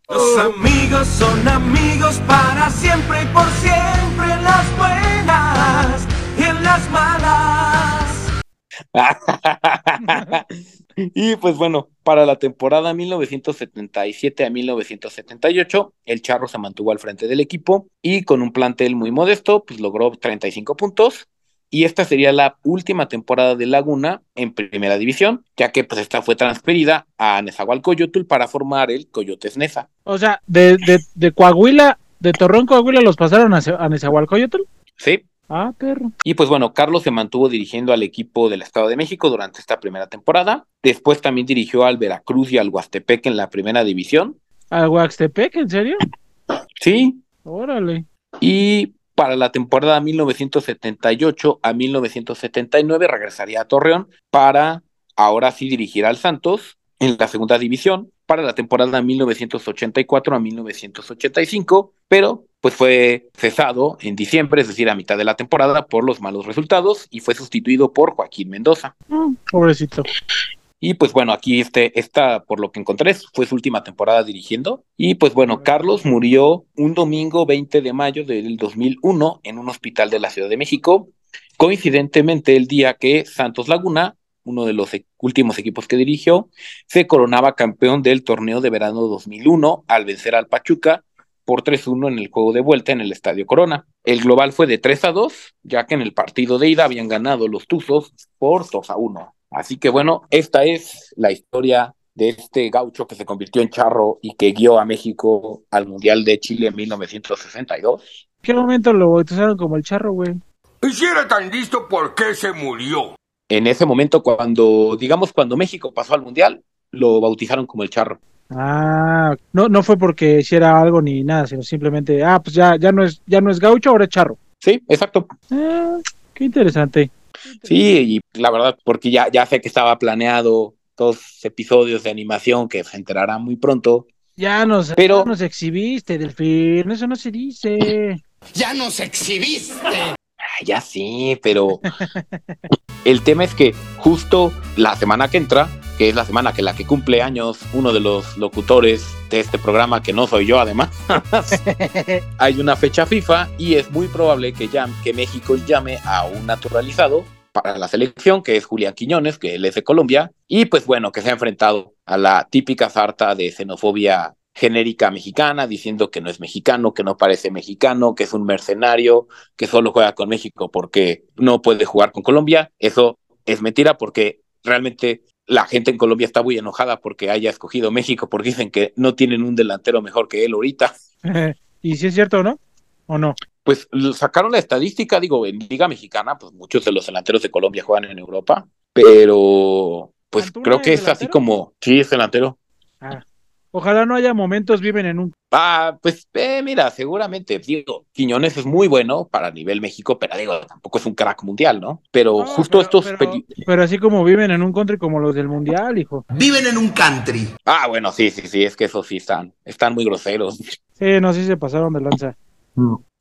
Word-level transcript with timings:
Los 0.09 0.39
amigos 0.39 1.09
son 1.09 1.49
amigos 1.49 2.23
para 2.29 2.71
siempre 2.71 3.23
y 3.25 3.27
por 3.27 3.47
siempre 3.51 4.33
en 4.33 4.45
las 4.45 4.79
buenas 4.79 6.07
y 6.39 6.43
en 6.45 6.63
las 6.63 6.91
malas. 6.93 8.43
y 11.15 11.37
pues 11.37 11.57
bueno, 11.57 11.89
para 12.03 12.27
la 12.27 12.37
temporada 12.37 12.93
1977 12.95 14.45
a 14.45 14.51
1978, 14.51 15.95
el 16.07 16.23
Charro 16.23 16.49
se 16.49 16.59
mantuvo 16.59 16.91
al 16.91 16.99
frente 16.99 17.29
del 17.29 17.41
equipo 17.41 17.87
y 18.03 18.25
con 18.25 18.43
un 18.43 18.53
plantel 18.53 18.97
muy 18.97 19.11
modesto, 19.11 19.65
pues 19.65 19.81
logró 19.81 20.11
35 20.11 20.77
puntos. 20.77 21.29
Y 21.71 21.85
esta 21.85 22.07
sería 22.07 22.33
la 22.33 22.57
última 22.65 23.09
temporada 23.09 23.55
de 23.55 23.67
Laguna 23.67 24.23
en 24.35 24.55
primera 24.55 24.97
división, 24.97 25.45
ya 25.55 25.71
que 25.71 25.85
pues 25.85 26.01
esta 26.01 26.23
fue 26.23 26.35
transferida 26.35 27.07
a 27.19 27.43
Nezahualcóyotl 27.43 28.25
para 28.25 28.49
formar 28.49 28.91
el 28.91 29.09
Coyotes 29.09 29.59
Neza. 29.59 29.91
O 30.05 30.17
sea, 30.17 30.41
de, 30.47 30.79
de, 30.79 30.99
de 31.15 31.33
Coahuila, 31.33 31.99
de 32.21 32.33
Torreón, 32.33 32.65
Coahuila, 32.65 33.03
los 33.03 33.17
pasaron 33.17 33.53
a, 33.53 33.59
a 33.59 33.89
Nezahualcóyotl. 33.91 34.63
Sí, 34.97 35.27
Ah, 35.49 35.73
perro. 35.77 36.13
Y 36.25 36.35
pues 36.35 36.49
bueno, 36.49 36.75
Carlos 36.75 37.03
se 37.03 37.11
mantuvo 37.11 37.49
dirigiendo 37.49 37.93
al 37.93 38.03
equipo 38.03 38.51
del 38.51 38.63
Estado 38.63 38.89
de 38.89 38.97
México 38.97 39.31
durante 39.31 39.61
esta 39.61 39.81
primera 39.81 40.07
temporada. 40.07 40.67
Después 40.83 41.23
también 41.23 41.47
dirigió 41.47 41.85
al 41.85 41.97
Veracruz 41.97 42.53
y 42.53 42.59
al 42.59 42.69
Huastepec 42.69 43.27
en 43.27 43.37
la 43.37 43.49
primera 43.49 43.83
división. 43.83 44.37
¿Al 44.69 44.89
Huastepec, 44.89 45.57
en 45.57 45.71
serio? 45.71 45.97
Sí. 46.81 47.23
Órale. 47.45 48.05
Y 48.41 48.95
para 49.15 49.37
la 49.37 49.51
temporada 49.51 50.01
1978 50.01 51.61
a 51.63 51.73
1979 51.73 53.09
regresaría 53.09 53.63
a 53.63 53.65
Torreón 53.65 54.09
para 54.31 54.83
ahora 55.17 55.51
sí 55.51 55.69
dirigir 55.69 56.05
al 56.05 56.17
Santos 56.17 56.77
en 56.99 57.17
la 57.19 57.27
segunda 57.27 57.59
división 57.59 58.13
para 58.29 58.43
la 58.43 58.55
temporada 58.55 59.01
1984 59.01 60.37
a 60.37 60.39
1985, 60.39 61.95
pero 62.09 62.45
pues 62.61 62.75
fue 62.75 63.31
cesado 63.35 63.97
en 64.03 64.17
diciembre, 64.17 64.61
es 64.61 64.69
decir, 64.69 64.91
a 64.91 64.95
mitad 64.95 65.17
de 65.17 65.25
la 65.25 65.35
temporada, 65.35 65.87
por 65.87 66.05
los 66.05 66.21
malos 66.21 66.45
resultados 66.45 67.07
y 67.11 67.21
fue 67.21 67.35
sustituido 67.35 67.95
por 67.95 68.13
Joaquín 68.13 68.51
Mendoza. 68.51 68.97
Mm, 69.09 69.33
pobrecito. 69.51 70.03
Y 70.79 70.95
pues 70.95 71.15
bueno, 71.15 71.33
aquí 71.33 71.63
este, 71.63 71.99
esta, 71.99 72.45
por 72.45 72.61
lo 72.61 72.71
que 72.71 72.81
encontré, 72.81 73.15
fue 73.33 73.47
su 73.47 73.55
última 73.55 73.83
temporada 73.83 74.23
dirigiendo. 74.23 74.85
Y 74.99 75.15
pues 75.15 75.33
bueno, 75.33 75.63
Carlos 75.63 76.05
murió 76.05 76.67
un 76.77 76.93
domingo 76.93 77.47
20 77.47 77.81
de 77.81 77.93
mayo 77.95 78.27
del 78.27 78.59
2001 78.59 79.41
en 79.43 79.59
un 79.59 79.71
hospital 79.71 80.11
de 80.11 80.21
la 80.21 80.29
Ciudad 80.29 80.51
de 80.51 80.59
México, 80.59 81.09
coincidentemente 81.57 82.57
el 82.57 82.67
día 82.67 82.93
que 82.93 83.25
Santos 83.25 83.69
Laguna 83.69 84.18
uno 84.49 84.65
de 84.65 84.73
los 84.73 84.91
últimos 85.19 85.59
equipos 85.59 85.87
que 85.87 85.97
dirigió, 85.97 86.49
se 86.87 87.07
coronaba 87.07 87.55
campeón 87.55 88.03
del 88.03 88.25
torneo 88.25 88.61
de 88.61 88.71
verano 88.71 89.03
2001 89.03 89.85
al 89.87 90.05
vencer 90.07 90.35
al 90.35 90.47
Pachuca 90.47 91.05
por 91.45 91.63
3-1 91.63 92.09
en 92.09 92.19
el 92.19 92.31
juego 92.31 92.53
de 92.53 92.61
vuelta 92.61 92.93
en 92.93 93.01
el 93.01 93.13
Estadio 93.13 93.47
Corona. 93.47 93.87
El 94.05 94.21
global 94.21 94.53
fue 94.53 94.67
de 94.67 94.79
3 94.79 95.05
a 95.05 95.13
2, 95.13 95.55
ya 95.63 95.87
que 95.87 95.95
en 95.95 96.03
el 96.03 96.15
partido 96.15 96.59
de 96.59 96.69
ida 96.69 96.85
habían 96.85 97.09
ganado 97.09 97.47
los 97.47 97.67
Tuzos 97.67 98.13
por 98.39 98.69
2 98.69 98.91
a 98.91 98.97
1. 98.97 99.35
Así 99.51 99.79
que 99.79 99.91
bueno, 99.91 100.23
esta 100.31 100.65
es 100.65 101.13
la 101.17 101.31
historia 101.31 101.95
de 102.15 102.31
este 102.31 102.69
gaucho 102.71 103.07
que 103.07 103.15
se 103.15 103.25
convirtió 103.25 103.63
en 103.63 103.71
charro 103.71 104.19
y 104.23 104.35
que 104.35 104.53
guió 104.53 104.79
a 104.79 104.85
México 104.85 105.63
al 105.71 105.87
Mundial 105.87 106.25
de 106.25 106.41
Chile 106.41 106.69
en 106.69 106.77
1962. 106.77 108.29
¿Qué 108.43 108.55
momento 108.55 108.93
lo 108.93 109.13
bautizaron 109.13 109.57
como 109.57 109.77
el 109.77 109.85
charro, 109.85 110.13
güey? 110.13 110.35
Y 110.83 110.93
si 110.93 111.05
era 111.05 111.27
tan 111.27 111.51
listo, 111.51 111.89
¿por 111.89 112.15
qué 112.15 112.35
se 112.35 112.53
murió? 112.53 113.18
En 113.49 113.67
ese 113.67 113.87
momento 113.87 114.23
cuando, 114.23 114.97
digamos, 114.99 115.33
cuando 115.33 115.57
México 115.57 115.93
pasó 115.93 116.15
al 116.15 116.23
Mundial, 116.23 116.63
lo 116.91 117.21
bautizaron 117.21 117.67
como 117.67 117.83
el 117.83 117.91
Charro. 117.91 118.21
Ah, 118.51 119.37
no, 119.53 119.69
no 119.69 119.83
fue 119.83 119.99
porque 119.99 120.41
hiciera 120.41 120.81
algo 120.81 121.03
ni 121.03 121.23
nada, 121.23 121.47
sino 121.47 121.63
simplemente, 121.63 122.25
ah, 122.25 122.41
pues 122.43 122.55
ya, 122.55 122.77
ya 122.77 122.93
no 122.93 123.05
es, 123.05 123.21
ya 123.27 123.41
no 123.41 123.51
es 123.51 123.59
gaucho, 123.59 123.91
ahora 123.91 124.05
es 124.05 124.11
charro. 124.11 124.39
Sí, 124.59 124.83
exacto. 124.89 125.27
Ah, 125.51 125.99
qué 126.33 126.45
interesante. 126.45 127.11
Sí, 127.63 128.21
y 128.35 128.41
la 128.41 128.51
verdad, 128.51 128.79
porque 128.85 129.11
ya, 129.11 129.29
ya 129.31 129.45
sé 129.45 129.61
que 129.61 129.69
estaba 129.69 129.99
planeado 129.99 130.75
dos 130.97 131.45
episodios 131.45 132.03
de 132.03 132.11
animación 132.11 132.69
que 132.69 132.83
se 132.85 132.97
enterarán 132.97 133.45
muy 133.45 133.57
pronto. 133.57 134.07
Ya 134.35 134.65
nos, 134.65 134.95
pero... 134.95 135.25
ya 135.25 135.31
nos 135.31 135.41
exhibiste, 135.43 136.17
Delfín, 136.17 136.91
eso 136.91 137.07
no 137.07 137.17
se 137.17 137.31
dice. 137.31 138.23
¡Ya 138.55 138.73
nos 138.73 138.99
exhibiste! 139.01 140.18
Ya 140.65 140.81
sí, 140.81 141.39
pero 141.43 141.81
el 143.05 143.23
tema 143.23 143.45
es 143.45 143.55
que 143.55 143.75
justo 143.99 144.53
la 144.77 144.97
semana 144.97 145.29
que 145.29 145.39
entra, 145.39 145.69
que 145.97 146.09
es 146.09 146.15
la 146.15 146.25
semana 146.25 146.53
que 146.53 146.63
la 146.63 146.75
que 146.75 146.87
cumple 146.87 147.23
años 147.23 147.59
uno 147.73 147.93
de 147.93 148.01
los 148.01 148.37
locutores 148.37 149.07
de 149.31 149.41
este 149.41 149.59
programa, 149.59 150.03
que 150.03 150.13
no 150.13 150.27
soy 150.27 150.47
yo 150.47 150.61
además, 150.61 150.91
hay 152.39 152.61
una 152.61 152.77
fecha 152.77 153.07
FIFA 153.07 153.49
y 153.59 153.75
es 153.75 153.91
muy 153.91 154.07
probable 154.09 154.53
que, 154.53 154.69
llame, 154.69 154.95
que 155.03 155.13
México 155.13 155.57
llame 155.57 155.99
a 156.05 156.25
un 156.25 156.47
naturalizado 156.47 157.25
para 157.53 157.77
la 157.79 157.89
selección, 157.89 158.43
que 158.43 158.57
es 158.57 158.65
Julián 158.65 158.95
Quiñones, 158.95 159.39
que 159.39 159.57
él 159.57 159.65
es 159.65 159.75
de 159.75 159.83
Colombia, 159.83 160.31
y 160.47 160.67
pues 160.67 160.87
bueno, 160.87 161.13
que 161.13 161.23
se 161.23 161.31
ha 161.31 161.33
enfrentado 161.33 161.95
a 162.07 162.17
la 162.17 162.47
típica 162.51 162.89
sarta 162.89 163.35
de 163.35 163.51
xenofobia 163.51 164.35
genérica 164.59 165.13
mexicana, 165.13 165.69
diciendo 165.69 166.11
que 166.11 166.21
no 166.21 166.29
es 166.29 166.41
mexicano, 166.41 166.93
que 166.93 167.05
no 167.05 167.17
parece 167.17 167.53
mexicano, 167.53 168.17
que 168.17 168.25
es 168.25 168.33
un 168.33 168.45
mercenario, 168.45 169.29
que 169.57 169.69
solo 169.69 169.93
juega 169.93 170.17
con 170.17 170.29
México 170.29 170.69
porque 170.69 171.25
no 171.37 171.63
puede 171.63 171.85
jugar 171.85 172.11
con 172.11 172.25
Colombia. 172.25 172.73
Eso 172.81 173.21
es 173.47 173.63
mentira 173.63 173.97
porque 173.97 174.41
realmente 174.65 175.23
la 175.47 175.65
gente 175.65 175.93
en 175.93 175.97
Colombia 175.97 176.27
está 176.27 176.43
muy 176.43 176.59
enojada 176.59 177.01
porque 177.01 177.31
haya 177.31 177.51
escogido 177.51 177.93
México, 177.93 178.29
porque 178.29 178.49
dicen 178.49 178.73
que 178.73 178.93
no 178.97 179.15
tienen 179.15 179.45
un 179.45 179.55
delantero 179.55 180.03
mejor 180.03 180.27
que 180.27 180.45
él 180.45 180.55
ahorita. 180.55 180.93
¿Y 181.81 181.97
si 181.97 182.09
es 182.09 182.15
cierto 182.15 182.41
o 182.41 182.43
no? 182.43 182.59
¿O 183.07 183.17
no? 183.17 183.37
Pues 183.63 183.89
sacaron 184.15 184.51
la 184.51 184.59
estadística, 184.59 185.21
digo, 185.21 185.47
en 185.47 185.61
Liga 185.61 185.87
Mexicana, 185.87 186.37
pues 186.37 186.53
muchos 186.53 186.85
de 186.85 186.91
los 186.91 187.07
delanteros 187.07 187.43
de 187.43 187.51
Colombia 187.53 187.85
juegan 187.85 188.11
en 188.11 188.19
Europa, 188.19 188.67
pero 188.93 190.13
pues 190.31 190.51
creo 190.51 190.83
que 190.83 190.95
es 190.95 191.07
así 191.07 191.29
como, 191.29 191.75
sí, 191.81 192.01
es 192.01 192.11
delantero. 192.11 192.59
Ah. 193.01 193.23
Ojalá 193.71 194.07
no 194.07 194.15
haya 194.15 194.33
momentos, 194.33 194.81
viven 194.81 195.07
en 195.07 195.19
un. 195.19 195.35
Ah, 195.51 195.99
pues 196.01 196.27
eh, 196.35 196.63
mira, 196.63 196.91
seguramente, 196.91 197.59
digo, 197.59 198.07
Quiñones 198.13 198.57
es 198.57 198.67
muy 198.67 198.89
bueno 198.89 199.29
para 199.29 199.51
nivel 199.51 199.81
México, 199.81 200.19
pero 200.19 200.37
digo, 200.37 200.59
tampoco 200.61 200.99
es 200.99 201.07
un 201.07 201.15
crack 201.15 201.43
mundial, 201.43 201.81
¿no? 201.81 202.03
Pero 202.11 202.39
no, 202.39 202.47
justo 202.47 202.79
pero, 202.79 202.83
estos. 202.83 203.15
Pero, 203.19 203.33
pero, 203.67 203.83
así 203.83 203.99
como 203.99 204.25
viven 204.25 204.51
en 204.51 204.63
un 204.63 204.73
country 204.73 204.97
como 204.97 205.21
los 205.21 205.35
del 205.35 205.49
mundial, 205.49 205.99
hijo. 205.99 206.25
Viven 206.31 206.67
en 206.67 206.79
un 206.79 206.91
country. 206.91 207.49
Ah, 207.65 207.87
bueno, 207.89 208.11
sí, 208.13 208.31
sí, 208.31 208.47
sí, 208.49 208.65
es 208.65 208.77
que 208.77 208.85
esos 208.85 209.07
sí 209.07 209.19
están, 209.19 209.53
están 209.65 209.95
muy 209.95 210.05
groseros. 210.05 210.59
Sí, 210.95 211.21
no, 211.21 211.33
sí 211.33 211.45
se 211.45 211.57
pasaron 211.57 211.93
de 211.93 212.01
lanza. 212.01 212.37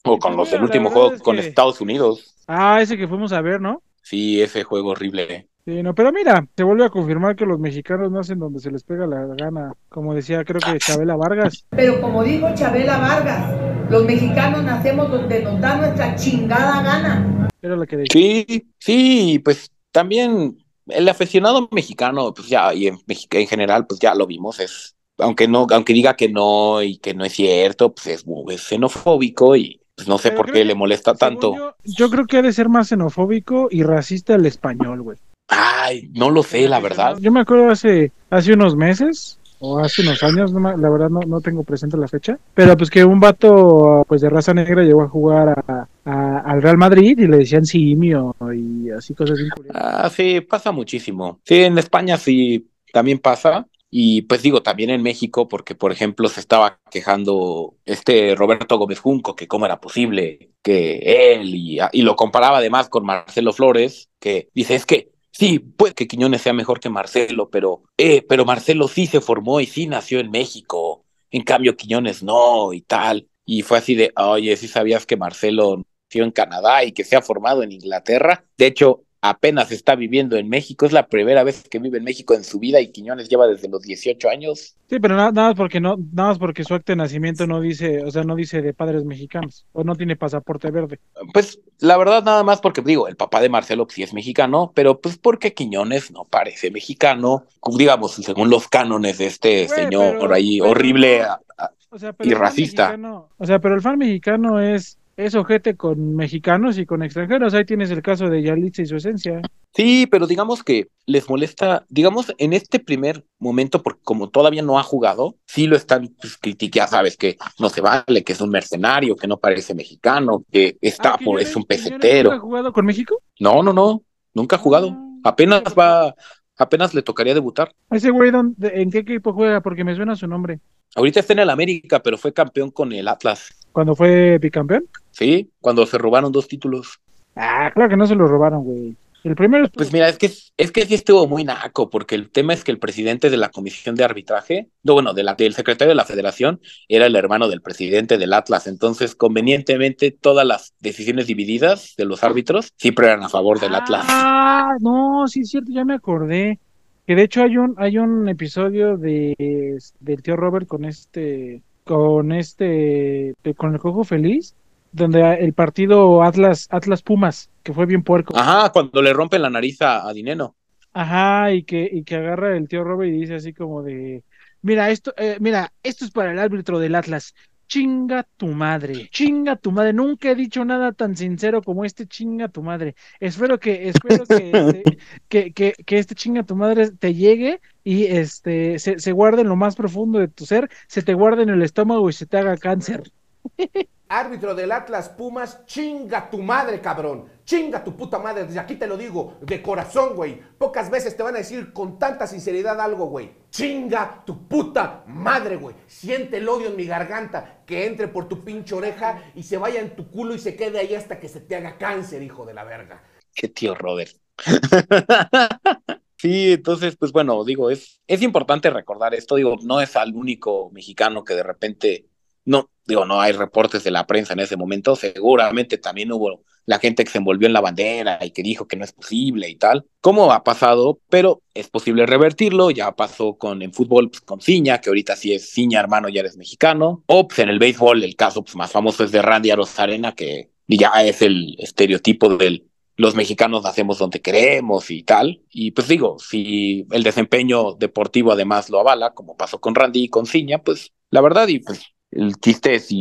O 0.03 0.19
con 0.19 0.37
los 0.37 0.49
del 0.49 0.63
último 0.63 0.89
juego 0.89 1.13
es 1.13 1.21
con. 1.21 1.37
Estados 1.37 1.81
Unidos. 1.81 2.35
Ah, 2.47 2.81
ese 2.81 2.97
que 2.97 3.07
fuimos 3.07 3.33
a 3.33 3.41
ver, 3.41 3.61
¿no? 3.61 3.81
Sí, 4.01 4.41
ese 4.41 4.63
juego 4.63 4.91
horrible. 4.91 5.47
Sí, 5.67 5.83
no, 5.83 5.93
pero 5.93 6.13
mira, 6.13 6.47
se 6.55 6.63
vuelve 6.63 6.85
a 6.85 6.89
confirmar 6.89 7.35
que 7.35 7.45
los 7.45 7.59
mexicanos 7.59 8.09
nacen 8.09 8.39
donde 8.39 8.61
se 8.61 8.71
les 8.71 8.83
pega 8.83 9.05
la 9.05 9.25
gana, 9.35 9.73
como 9.89 10.13
decía 10.13 10.45
creo 10.45 10.61
que 10.61 10.79
Chabela 10.79 11.17
Vargas. 11.17 11.65
Pero 11.71 11.99
como 11.99 12.23
dijo 12.23 12.47
Chabela 12.55 12.97
Vargas, 12.99 13.91
los 13.91 14.05
mexicanos 14.05 14.63
nacemos 14.63 15.11
donde 15.11 15.43
nos 15.43 15.59
da 15.59 15.75
nuestra 15.75 16.15
chingada 16.15 16.81
gana. 16.81 17.49
Era 17.61 17.75
la 17.75 17.85
que 17.85 17.97
decía. 17.97 18.13
Sí, 18.13 18.65
sí, 18.79 19.41
pues 19.43 19.69
también 19.91 20.57
el 20.85 21.09
aficionado 21.09 21.67
mexicano, 21.73 22.33
pues 22.33 22.47
ya, 22.47 22.73
y 22.73 22.87
en, 22.87 22.99
en 23.05 23.47
general, 23.47 23.87
pues 23.87 23.99
ya 23.99 24.15
lo 24.15 24.25
vimos, 24.25 24.61
es 24.61 24.95
aunque 25.17 25.49
no, 25.49 25.67
aunque 25.69 25.91
diga 25.91 26.15
que 26.15 26.29
no 26.29 26.81
y 26.81 26.95
que 26.95 27.13
no 27.13 27.25
es 27.25 27.33
cierto, 27.33 27.93
pues 27.93 28.07
es, 28.07 28.25
es 28.51 28.61
xenofóbico 28.61 29.57
y 29.57 29.81
pues 29.95 30.07
no 30.07 30.17
sé 30.17 30.29
Pero 30.29 30.37
por 30.37 30.45
qué 30.45 30.59
que, 30.59 30.65
le 30.65 30.75
molesta 30.75 31.13
tanto. 31.13 31.53
Yo, 31.53 31.75
yo 31.83 32.09
creo 32.09 32.25
que 32.25 32.37
ha 32.37 32.41
de 32.41 32.53
ser 32.53 32.69
más 32.69 32.87
xenofóbico 32.87 33.67
y 33.69 33.83
racista 33.83 34.33
el 34.33 34.45
español, 34.45 35.01
güey. 35.01 35.17
Ay, 35.47 36.09
no 36.13 36.29
lo 36.29 36.43
sé, 36.43 36.67
la 36.67 36.79
verdad. 36.79 37.17
Yo 37.19 37.31
me 37.31 37.39
acuerdo 37.41 37.69
hace, 37.69 38.11
hace 38.29 38.53
unos 38.53 38.75
meses 38.75 39.39
o 39.59 39.79
hace 39.79 40.01
unos 40.03 40.21
años, 40.21 40.51
no 40.53 40.59
la 40.77 40.89
verdad 40.89 41.09
no, 41.09 41.21
no 41.21 41.41
tengo 41.41 41.63
presente 41.63 41.97
la 41.97 42.07
fecha, 42.07 42.37
pero 42.53 42.77
pues 42.77 42.89
que 42.91 43.03
un 43.03 43.19
vato 43.19 44.03
pues 44.07 44.21
de 44.21 44.29
raza 44.29 44.53
negra 44.53 44.83
llegó 44.83 45.01
a 45.01 45.09
jugar 45.09 45.49
a- 45.49 45.87
a- 46.05 46.39
al 46.39 46.61
Real 46.61 46.77
Madrid 46.77 47.17
y 47.17 47.27
le 47.27 47.37
decían 47.37 47.65
simio 47.65 48.35
y 48.53 48.89
así 48.91 49.13
cosas 49.15 49.37
bien 49.37 49.49
curiosas. 49.55 49.81
Ah, 49.83 50.09
sí, 50.09 50.41
pasa 50.41 50.71
muchísimo. 50.71 51.39
Sí, 51.43 51.63
en 51.63 51.77
España 51.77 52.17
sí 52.17 52.67
también 52.93 53.19
pasa. 53.19 53.65
Y 53.89 54.23
pues 54.23 54.43
digo, 54.43 54.61
también 54.61 54.89
en 54.89 55.01
México, 55.01 55.47
porque 55.47 55.73
por 55.73 55.93
ejemplo 55.93 56.27
se 56.27 56.41
estaba 56.41 56.77
quejando 56.91 57.75
este 57.85 58.35
Roberto 58.35 58.77
Gómez 58.77 58.99
Junco, 58.99 59.33
que 59.33 59.47
cómo 59.47 59.65
era 59.65 59.79
posible 59.79 60.49
que 60.61 61.33
él, 61.33 61.55
y, 61.55 61.79
y 61.93 62.01
lo 62.01 62.17
comparaba 62.17 62.57
además 62.57 62.89
con 62.89 63.05
Marcelo 63.05 63.53
Flores, 63.53 64.09
que 64.19 64.49
dice, 64.53 64.75
es 64.75 64.85
que 64.85 65.09
sí, 65.37 65.59
puede 65.59 65.93
que 65.93 66.07
Quiñones 66.07 66.41
sea 66.41 66.53
mejor 66.53 66.79
que 66.79 66.89
Marcelo, 66.89 67.49
pero, 67.49 67.83
eh, 67.97 68.23
pero 68.27 68.45
Marcelo 68.45 68.87
sí 68.87 69.05
se 69.07 69.21
formó 69.21 69.59
y 69.59 69.67
sí 69.67 69.85
nació 69.85 70.19
en 70.19 70.31
México, 70.31 71.05
en 71.31 71.43
cambio 71.43 71.77
Quiñones 71.77 72.23
no, 72.23 72.73
y 72.73 72.81
tal. 72.81 73.27
Y 73.45 73.61
fue 73.61 73.77
así 73.77 73.95
de, 73.95 74.11
oye, 74.15 74.57
sí 74.57 74.67
sabías 74.67 75.05
que 75.05 75.15
Marcelo 75.15 75.83
nació 76.09 76.23
en 76.23 76.31
Canadá 76.31 76.83
y 76.83 76.91
que 76.91 77.03
se 77.03 77.15
ha 77.15 77.21
formado 77.21 77.63
en 77.63 77.71
Inglaterra. 77.71 78.45
De 78.57 78.65
hecho, 78.65 79.03
apenas 79.21 79.71
está 79.71 79.95
viviendo 79.95 80.37
en 80.37 80.47
México. 80.49 80.85
Es 80.85 80.91
la 80.91 81.07
primera 81.07 81.43
vez 81.43 81.67
que 81.69 81.79
vive 81.79 81.97
en 81.97 82.03
México 82.03 82.33
en 82.33 82.43
su 82.43 82.59
vida 82.59 82.79
y 82.79 82.91
Quiñones 82.91 83.29
lleva 83.29 83.47
desde 83.47 83.67
los 83.67 83.81
18 83.81 84.29
años. 84.29 84.75
Sí, 84.89 84.99
pero 84.99 85.15
nada, 85.15 85.31
nada 85.31 85.47
más 85.49 85.57
porque 85.57 85.79
no, 85.81 85.97
nada 86.13 86.29
más 86.29 86.39
porque 86.39 86.63
su 86.63 86.73
acta 86.73 86.93
de 86.93 86.97
nacimiento 86.97 87.45
no 87.47 87.59
dice, 87.59 88.03
o 88.03 88.11
sea, 88.11 88.23
no 88.23 88.35
dice 88.35 88.61
de 88.61 88.73
padres 88.73 89.03
mexicanos, 89.03 89.65
o 89.73 89.83
no 89.83 89.95
tiene 89.95 90.15
pasaporte 90.15 90.71
verde. 90.71 90.99
Pues 91.33 91.59
la 91.79 91.97
verdad 91.97 92.23
nada 92.23 92.43
más 92.43 92.61
porque 92.61 92.81
digo, 92.81 93.07
el 93.07 93.15
papá 93.17 93.41
de 93.41 93.49
Marcelo 93.49 93.85
sí 93.89 94.03
es 94.03 94.13
mexicano, 94.13 94.71
pero 94.73 94.99
pues 95.01 95.17
porque 95.17 95.53
Quiñones 95.53 96.11
no 96.11 96.23
parece 96.25 96.71
mexicano, 96.71 97.43
digamos, 97.77 98.13
según 98.13 98.49
los 98.49 98.67
cánones 98.67 99.17
de 99.17 99.25
este 99.27 99.67
señor 99.67 100.17
pero- 100.19 100.33
ahí 100.33 100.59
pero 100.59 100.71
horrible 100.71 101.19
no. 101.19 101.25
a- 101.25 101.41
a- 101.57 101.71
O 101.89 101.99
sea, 101.99 102.13
pero 102.13 102.29
y 102.29 102.33
racista. 102.33 102.89
mexicano- 102.89 103.29
o 103.37 103.45
sea, 103.45 103.59
pero 103.59 103.75
el 103.75 103.81
fan 103.81 103.97
mexicano 103.97 104.61
es, 104.61 104.97
es 105.17 105.35
ojete 105.35 105.75
con 105.75 106.15
mexicanos 106.15 106.77
y 106.77 106.85
con 106.85 107.01
extranjeros. 107.03 107.53
Ahí 107.53 107.65
tienes 107.65 107.89
el 107.91 108.01
caso 108.03 108.29
de 108.29 108.43
Yalitza 108.43 108.83
y 108.83 108.85
su 108.85 108.95
esencia. 108.97 109.41
Sí, 109.75 110.07
pero 110.09 110.27
digamos 110.27 110.63
que 110.63 110.87
les 111.05 111.27
molesta, 111.29 111.85
digamos, 111.89 112.33
en 112.37 112.53
este 112.53 112.79
primer 112.79 113.25
momento, 113.39 113.81
porque 113.83 113.99
como 114.03 114.29
todavía 114.29 114.61
no 114.61 114.79
ha 114.79 114.83
jugado, 114.83 115.35
sí 115.45 115.67
lo 115.67 115.75
están 115.75 116.07
pues, 116.21 116.37
criticando, 116.37 116.85
ya 116.85 116.87
sabes 116.87 117.17
que 117.17 117.37
no 117.59 117.69
se 117.69 117.81
vale, 117.81 118.23
que 118.23 118.33
es 118.33 118.41
un 118.41 118.49
mercenario, 118.51 119.15
que 119.15 119.27
no 119.27 119.37
parece 119.37 119.73
mexicano, 119.73 120.43
que 120.51 120.77
está 120.81 121.15
Ah, 121.15 121.19
por, 121.23 121.41
es 121.41 121.55
un 121.55 121.63
pesetero. 121.65 122.29
nunca 122.29 122.37
ha 122.37 122.41
jugado 122.41 122.71
con 122.73 122.85
México? 122.85 123.21
No, 123.39 123.61
no, 123.63 123.73
no, 123.73 124.03
nunca 124.33 124.55
ha 124.55 124.59
jugado. 124.59 124.89
Ah, 124.93 125.03
Apenas 125.29 125.63
va, 125.77 126.13
apenas 126.57 126.93
le 126.93 127.01
tocaría 127.01 127.33
debutar. 127.33 127.71
Ese 127.91 128.11
güey, 128.11 128.29
¿dónde- 128.31 128.81
¿en 128.81 128.91
qué 128.91 128.99
equipo 128.99 129.33
juega? 129.33 129.61
Porque 129.61 129.83
me 129.83 129.95
suena 129.95 130.15
su 130.15 130.27
nombre. 130.27 130.59
Ahorita 130.95 131.19
está 131.19 131.33
en 131.33 131.39
el 131.39 131.49
América, 131.49 132.01
pero 132.01 132.17
fue 132.17 132.31
campeón 132.33 132.71
con 132.71 132.91
el 132.93 133.07
Atlas. 133.07 133.49
Cuando 133.73 133.95
fue 133.95 134.37
bicampeón. 134.39 134.85
Sí, 135.17 135.49
cuando 135.61 135.83
se 135.87 135.97
robaron 135.97 136.31
dos 136.31 136.47
títulos. 136.47 136.99
Ah, 137.35 137.71
claro 137.73 137.89
que 137.89 137.97
no 137.97 138.05
se 138.05 138.13
lo 138.13 138.27
robaron, 138.27 138.63
güey. 138.63 138.95
El 139.23 139.35
primero 139.35 139.65
es 139.65 139.71
Pues 139.71 139.91
mira, 139.91 140.07
es 140.07 140.19
que 140.19 140.27
es 140.27 140.71
que 140.71 140.85
sí 140.85 140.93
estuvo 140.93 141.25
muy 141.25 141.43
naco, 141.43 141.89
porque 141.89 142.13
el 142.13 142.29
tema 142.29 142.53
es 142.53 142.63
que 142.63 142.71
el 142.71 142.77
presidente 142.77 143.31
de 143.31 143.37
la 143.37 143.49
comisión 143.49 143.95
de 143.95 144.03
arbitraje, 144.03 144.69
no, 144.83 144.93
bueno, 144.93 145.15
de 145.15 145.23
la, 145.23 145.33
del 145.33 145.55
secretario 145.55 145.89
de 145.89 145.95
la 145.95 146.05
federación, 146.05 146.61
era 146.87 147.07
el 147.07 147.15
hermano 147.15 147.49
del 147.49 147.61
presidente 147.61 148.19
del 148.19 148.31
Atlas. 148.31 148.67
Entonces, 148.67 149.15
convenientemente, 149.15 150.11
todas 150.11 150.45
las 150.45 150.75
decisiones 150.81 151.25
divididas 151.25 151.95
de 151.97 152.05
los 152.05 152.23
árbitros 152.23 152.71
siempre 152.77 153.07
eran 153.07 153.23
a 153.23 153.29
favor 153.29 153.59
del 153.59 153.73
Atlas. 153.73 154.05
Ah, 154.07 154.75
no, 154.81 155.27
sí 155.27 155.39
es 155.41 155.49
cierto, 155.49 155.71
ya 155.71 155.83
me 155.83 155.95
acordé. 155.95 156.59
Que 157.07 157.15
de 157.15 157.23
hecho 157.23 157.41
hay 157.41 157.57
un, 157.57 157.73
hay 157.77 157.97
un 157.97 158.29
episodio 158.29 158.97
de 158.97 159.79
del 159.99 160.21
tío 160.21 160.35
Robert 160.35 160.67
con 160.67 160.85
este, 160.85 161.63
con 161.85 162.31
este, 162.31 163.33
con 163.55 163.73
el 163.73 163.79
cojo 163.79 164.03
feliz, 164.03 164.53
donde 164.91 165.35
el 165.35 165.53
partido 165.53 166.23
Atlas, 166.23 166.67
Atlas 166.69 167.01
Pumas, 167.01 167.49
que 167.63 167.73
fue 167.73 167.85
bien 167.85 168.03
puerco. 168.03 168.33
Ajá, 168.33 168.71
cuando 168.71 169.01
le 169.01 169.11
rompen 169.13 169.41
la 169.41 169.49
nariz 169.49 169.81
a, 169.81 170.07
a 170.07 170.13
Dineno. 170.13 170.55
Ajá, 170.93 171.53
y 171.53 171.63
que, 171.63 171.87
y 171.91 172.03
que 172.03 172.15
agarra 172.15 172.57
el 172.57 172.67
tío 172.67 172.83
Robert 172.83 173.11
y 173.13 173.19
dice 173.19 173.35
así 173.35 173.53
como 173.53 173.83
de, 173.83 174.23
mira, 174.61 174.89
esto, 174.89 175.13
eh, 175.17 175.37
mira, 175.39 175.71
esto 175.83 176.05
es 176.05 176.11
para 176.11 176.31
el 176.31 176.39
árbitro 176.39 176.79
del 176.79 176.95
Atlas. 176.95 177.35
Chinga 177.67 178.23
tu 178.37 178.47
madre, 178.47 179.09
chinga 179.11 179.57
tu 179.57 179.71
madre. 179.73 179.91
Nunca 179.93 180.31
he 180.31 180.35
dicho 180.35 180.63
nada 180.63 180.93
tan 180.93 181.15
sincero 181.17 181.61
como 181.61 181.83
este 181.83 182.07
chinga 182.07 182.47
tu 182.47 182.63
madre. 182.63 182.95
Espero 183.19 183.59
que, 183.59 183.89
espero 183.89 184.25
que, 184.25 184.63
te- 184.69 184.97
que, 185.27 185.51
que, 185.53 185.73
que 185.85 185.97
este 185.99 186.15
chinga 186.15 186.43
tu 186.43 186.55
madre 186.55 186.91
te 186.91 187.13
llegue 187.13 187.59
y 187.83 188.05
este 188.05 188.79
se, 188.79 188.99
se 188.99 189.11
guarde 189.11 189.41
en 189.41 189.49
lo 189.49 189.57
más 189.57 189.75
profundo 189.75 190.17
de 190.19 190.29
tu 190.29 190.45
ser, 190.45 190.69
se 190.87 191.01
te 191.03 191.13
guarde 191.13 191.43
en 191.43 191.49
el 191.49 191.61
estómago 191.61 192.09
y 192.09 192.13
se 192.13 192.25
te 192.25 192.37
haga 192.37 192.57
cáncer. 192.57 193.03
Árbitro 194.09 194.55
del 194.55 194.71
Atlas 194.71 195.09
Pumas, 195.09 195.65
chinga 195.65 196.29
tu 196.29 196.39
madre, 196.39 196.81
cabrón. 196.81 197.29
Chinga 197.45 197.83
tu 197.83 197.95
puta 197.95 198.19
madre. 198.19 198.45
Desde 198.45 198.59
aquí 198.59 198.75
te 198.75 198.87
lo 198.87 198.97
digo, 198.97 199.37
de 199.41 199.61
corazón, 199.61 200.15
güey. 200.15 200.39
Pocas 200.57 200.89
veces 200.89 201.15
te 201.15 201.23
van 201.23 201.35
a 201.35 201.39
decir 201.39 201.73
con 201.73 201.97
tanta 201.99 202.27
sinceridad 202.27 202.79
algo, 202.79 203.05
güey. 203.07 203.31
Chinga 203.49 204.23
tu 204.25 204.47
puta 204.47 205.03
madre, 205.07 205.55
güey. 205.55 205.75
Siente 205.87 206.37
el 206.37 206.49
odio 206.49 206.67
en 206.67 206.75
mi 206.75 206.85
garganta. 206.85 207.63
Que 207.65 207.85
entre 207.85 208.07
por 208.07 208.27
tu 208.27 208.43
pinche 208.43 208.75
oreja 208.75 209.23
y 209.35 209.43
se 209.43 209.57
vaya 209.57 209.79
en 209.79 209.95
tu 209.95 210.09
culo 210.09 210.35
y 210.35 210.39
se 210.39 210.55
quede 210.55 210.79
ahí 210.79 210.95
hasta 210.95 211.19
que 211.19 211.29
se 211.29 211.41
te 211.41 211.55
haga 211.55 211.77
cáncer, 211.77 212.21
hijo 212.21 212.45
de 212.45 212.53
la 212.53 212.63
verga. 212.63 213.03
Qué 213.33 213.47
tío 213.47 213.75
Robert. 213.75 214.15
Sí, 216.17 216.53
entonces, 216.53 216.95
pues 216.97 217.11
bueno, 217.11 217.43
digo, 217.45 217.69
es, 217.69 218.01
es 218.07 218.23
importante 218.23 218.71
recordar 218.71 219.13
esto, 219.13 219.35
digo, 219.35 219.55
no 219.61 219.81
es 219.81 219.95
al 219.95 220.15
único 220.15 220.71
mexicano 220.71 221.23
que 221.23 221.35
de 221.35 221.43
repente, 221.43 222.07
no, 222.43 222.71
digo, 222.87 223.05
no 223.05 223.21
hay 223.21 223.33
reportes 223.33 223.83
de 223.83 223.91
la 223.91 224.07
prensa 224.07 224.33
en 224.33 224.39
ese 224.39 224.57
momento, 224.57 224.95
seguramente 224.95 225.77
también 225.77 226.11
hubo 226.11 226.43
la 226.65 226.79
gente 226.79 227.03
que 227.03 227.11
se 227.11 227.17
envolvió 227.17 227.47
en 227.47 227.53
la 227.53 227.61
bandera 227.61 228.19
y 228.23 228.31
que 228.31 228.43
dijo 228.43 228.67
que 228.67 228.75
no 228.75 228.83
es 228.83 228.91
posible 228.91 229.49
y 229.49 229.55
tal, 229.55 229.85
como 230.01 230.31
ha 230.31 230.43
pasado, 230.43 230.99
pero 231.09 231.41
es 231.53 231.69
posible 231.69 232.05
revertirlo, 232.05 232.71
ya 232.71 232.91
pasó 232.93 233.37
con 233.37 233.61
en 233.61 233.73
fútbol 233.73 234.09
pues, 234.09 234.21
con 234.21 234.41
Ciña, 234.41 234.79
que 234.79 234.89
ahorita 234.89 235.15
sí 235.15 235.33
es 235.33 235.51
Ciña 235.51 235.79
hermano, 235.79 236.09
ya 236.09 236.21
eres 236.21 236.37
mexicano, 236.37 237.03
o 237.07 237.27
en 237.37 237.49
el 237.49 237.59
béisbol 237.59 238.03
el 238.03 238.15
caso 238.15 238.43
pues, 238.43 238.55
más 238.55 238.71
famoso 238.71 239.03
es 239.03 239.11
de 239.11 239.21
Randy 239.21 239.51
Arozarena, 239.51 240.13
que 240.13 240.49
ya 240.67 240.91
es 241.05 241.21
el 241.21 241.55
estereotipo 241.59 242.35
del 242.35 242.67
los 242.97 243.13
mexicanos 243.13 243.63
nacemos 243.63 243.99
donde 243.99 244.21
queremos 244.21 244.89
y 244.89 245.03
tal. 245.03 245.43
Y 245.51 245.71
pues 245.71 245.87
digo, 245.87 246.17
si 246.17 246.85
el 246.91 247.03
desempeño 247.03 247.73
deportivo 247.73 248.31
además 248.31 248.71
lo 248.71 248.79
avala, 248.79 249.13
como 249.13 249.37
pasó 249.37 249.61
con 249.61 249.75
Randy 249.75 250.05
y 250.05 250.09
con 250.09 250.25
Ciña, 250.25 250.57
pues 250.63 250.91
la 251.11 251.21
verdad, 251.21 251.47
y 251.47 251.59
pues 251.59 251.79
el 252.17 252.35
chiste 252.37 252.75
es 252.75 252.87
si 252.87 252.99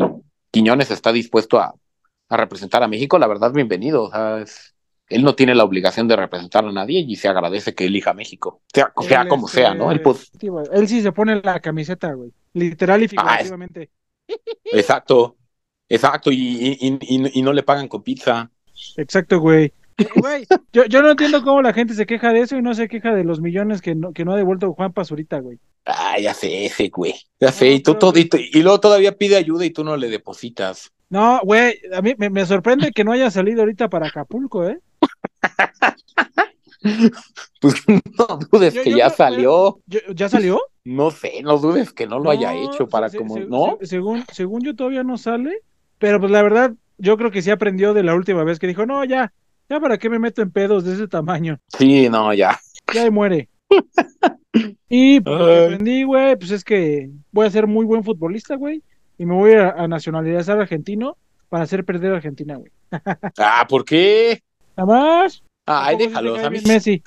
Quiñones 0.51 0.91
está 0.91 1.13
dispuesto 1.13 1.59
a, 1.59 1.75
a 2.29 2.37
representar 2.37 2.83
a 2.83 2.89
México, 2.89 3.19
la 3.19 3.27
verdad, 3.27 3.53
bienvenido. 3.53 4.05
O 4.05 4.11
sea, 4.11 4.41
es- 4.41 4.75
él 5.09 5.23
no 5.23 5.35
tiene 5.37 5.55
la 5.55 5.63
obligación 5.65 6.09
de 6.09 6.17
representar 6.17 6.65
a 6.65 6.73
nadie 6.73 7.01
y 7.07 7.15
se 7.17 7.29
agradece 7.29 7.75
que 7.75 7.87
elija 7.87 8.11
a 8.11 8.15
México, 8.15 8.61
sea, 8.75 8.93
sea 9.01 9.23
Él, 9.23 9.29
como 9.29 9.47
este, 9.47 9.61
sea, 9.61 9.75
¿no? 9.75 9.93
Él 9.93 10.01
pues, 10.01 10.31
sí, 10.41 10.49
güey, 10.49 10.67
él 10.73 10.89
sí 10.89 11.01
se 11.01 11.13
pone 11.13 11.41
la 11.43 11.61
camiseta, 11.61 12.13
güey. 12.13 12.33
Literal 12.55 13.01
y 13.01 13.05
Ah, 13.05 13.07
es- 13.07 13.11
figurativamente. 13.11 13.91
exacto, 14.65 15.37
exacto, 15.89 16.33
y, 16.33 16.37
y, 16.37 16.99
y- 17.01 17.31
y 17.39 17.43
no 17.43 17.53
le 17.53 17.63
pagan 17.63 17.87
con 17.89 18.03
pizza. 18.03 18.51
Exacto, 18.97 19.39
güey. 19.39 19.73
Güey, 20.17 20.47
yo, 20.73 20.85
yo 20.85 21.01
no 21.03 21.11
entiendo 21.13 21.43
cómo 21.43 21.63
la 21.63 21.73
gente 21.73 21.95
se 21.95 22.05
queja 22.07 22.33
de 22.33 22.41
eso 22.41 22.57
y 22.57 22.63
no 22.63 22.75
se 22.75 22.87
queja 22.89 23.15
de 23.15 23.25
los 23.25 23.41
millones 23.41 23.81
que 23.81 23.95
no, 23.95 24.13
que 24.13 24.25
no 24.25 24.33
ha 24.33 24.37
devuelto 24.37 24.73
Juan 24.75 24.93
Pazurita, 24.93 25.39
güey. 25.41 25.59
Ah, 25.87 26.19
ya 26.21 26.35
sé 26.35 26.67
ese, 26.67 26.89
güey. 26.89 27.15
Ya 27.41 27.51
sé, 27.53 27.71
y, 27.73 27.81
tú, 27.81 27.95
todo, 27.95 28.19
y, 28.19 28.29
y 28.53 28.63
luego 28.63 28.79
todavía 28.81 29.17
pide 29.17 29.37
ayuda 29.37 29.65
y 29.65 29.71
tú 29.71 29.85
no 29.85 29.97
le 29.97 30.09
depositas. 30.09 30.93
No, 31.09 31.41
güey, 31.45 31.79
a 31.95 32.03
mí 32.03 32.15
me, 32.19 32.29
me 32.29 32.45
sorprende 32.45 32.91
que 32.93 33.05
no 33.05 33.13
haya 33.13 33.31
salido 33.31 33.61
ahorita 33.61 33.89
para 33.89 34.09
Acapulco, 34.09 34.69
¿eh? 34.69 34.79
Pues 37.61 37.75
no 37.89 38.39
dudes 38.51 38.75
Yo- 38.75 38.83
que 38.83 38.91
yo 38.93 38.97
ya 38.99 39.07
creo- 39.07 39.17
salió. 39.17 39.79
¿Ya 40.15 40.29
salió? 40.29 40.61
No 40.85 41.11
sé, 41.11 41.43
no 41.43 41.59
dudes 41.59 41.93
que 41.93 42.07
no 42.07 42.19
lo 42.21 42.31
haya 42.31 42.53
No, 42.53 42.73
hecho 42.73 42.87
para 42.89 43.09
se- 43.09 43.19
como, 43.19 43.35
se- 43.35 43.47
¿no? 43.47 43.77
se- 43.81 43.87
según, 43.87 44.25
según 44.33 44.63
yo 44.63 44.77
todavía 44.77 45.03
no 45.03 45.17
sale, 45.19 45.63
pero 45.99 46.21
pues 46.21 46.31
la 46.31 46.43
verdad, 46.43 46.73
yo 46.99 47.17
creo 47.17 47.31
que 47.31 47.43
sí 47.43 47.51
aprendió 47.51 47.93
de 47.95 48.03
la 48.05 48.15
última 48.15 48.45
vez 48.45 48.59
que 48.61 48.67
dijo, 48.69 48.87
no, 48.87 49.05
ya, 49.05 49.33
ya 49.69 49.81
para 49.81 49.99
qué 49.99 50.09
me 50.11 50.19
meto 50.19 50.43
en 50.43 50.51
pedos 50.51 50.85
de 50.85 50.95
ese 50.95 51.09
tamaño, 51.09 51.59
Sí, 51.77 52.09
no, 52.09 52.33
ya. 52.35 52.59
ya 52.93 53.03
ahí 53.03 53.11
muere. 53.11 53.49
Y 54.89 55.21
pues, 55.21 55.39
lo 55.39 55.47
que 55.47 55.65
aprendí, 55.65 56.03
güey, 56.05 56.37
pues 56.37 56.51
es 56.51 56.65
que 56.65 57.11
voy 57.33 57.47
a 57.47 57.51
ser 57.51 57.67
muy 57.67 57.85
buen 57.85 58.05
futbolista, 58.05 58.55
güey, 58.57 58.83
y 59.19 59.27
me 59.27 59.35
voy 59.35 59.53
a, 59.53 59.71
a 59.71 59.89
nacionalizar 59.89 60.59
argentino 60.59 61.17
para 61.49 61.65
hacer 61.65 61.85
perder 61.85 62.13
a 62.13 62.17
Argentina, 62.17 62.57
güey. 62.57 62.71
Ah, 63.39 63.67
¿por 63.69 63.85
qué? 63.85 64.43
Nada 64.77 64.87
más, 65.23 65.43
Ay, 65.69 65.97
¿A 65.97 65.99
poco 65.99 65.99
sí 65.99 65.99
te 65.99 66.09
déjalos. 66.09 66.37
cae 66.39 66.47
A 66.47 66.51
mí 66.51 66.59
Messi. 66.65 67.03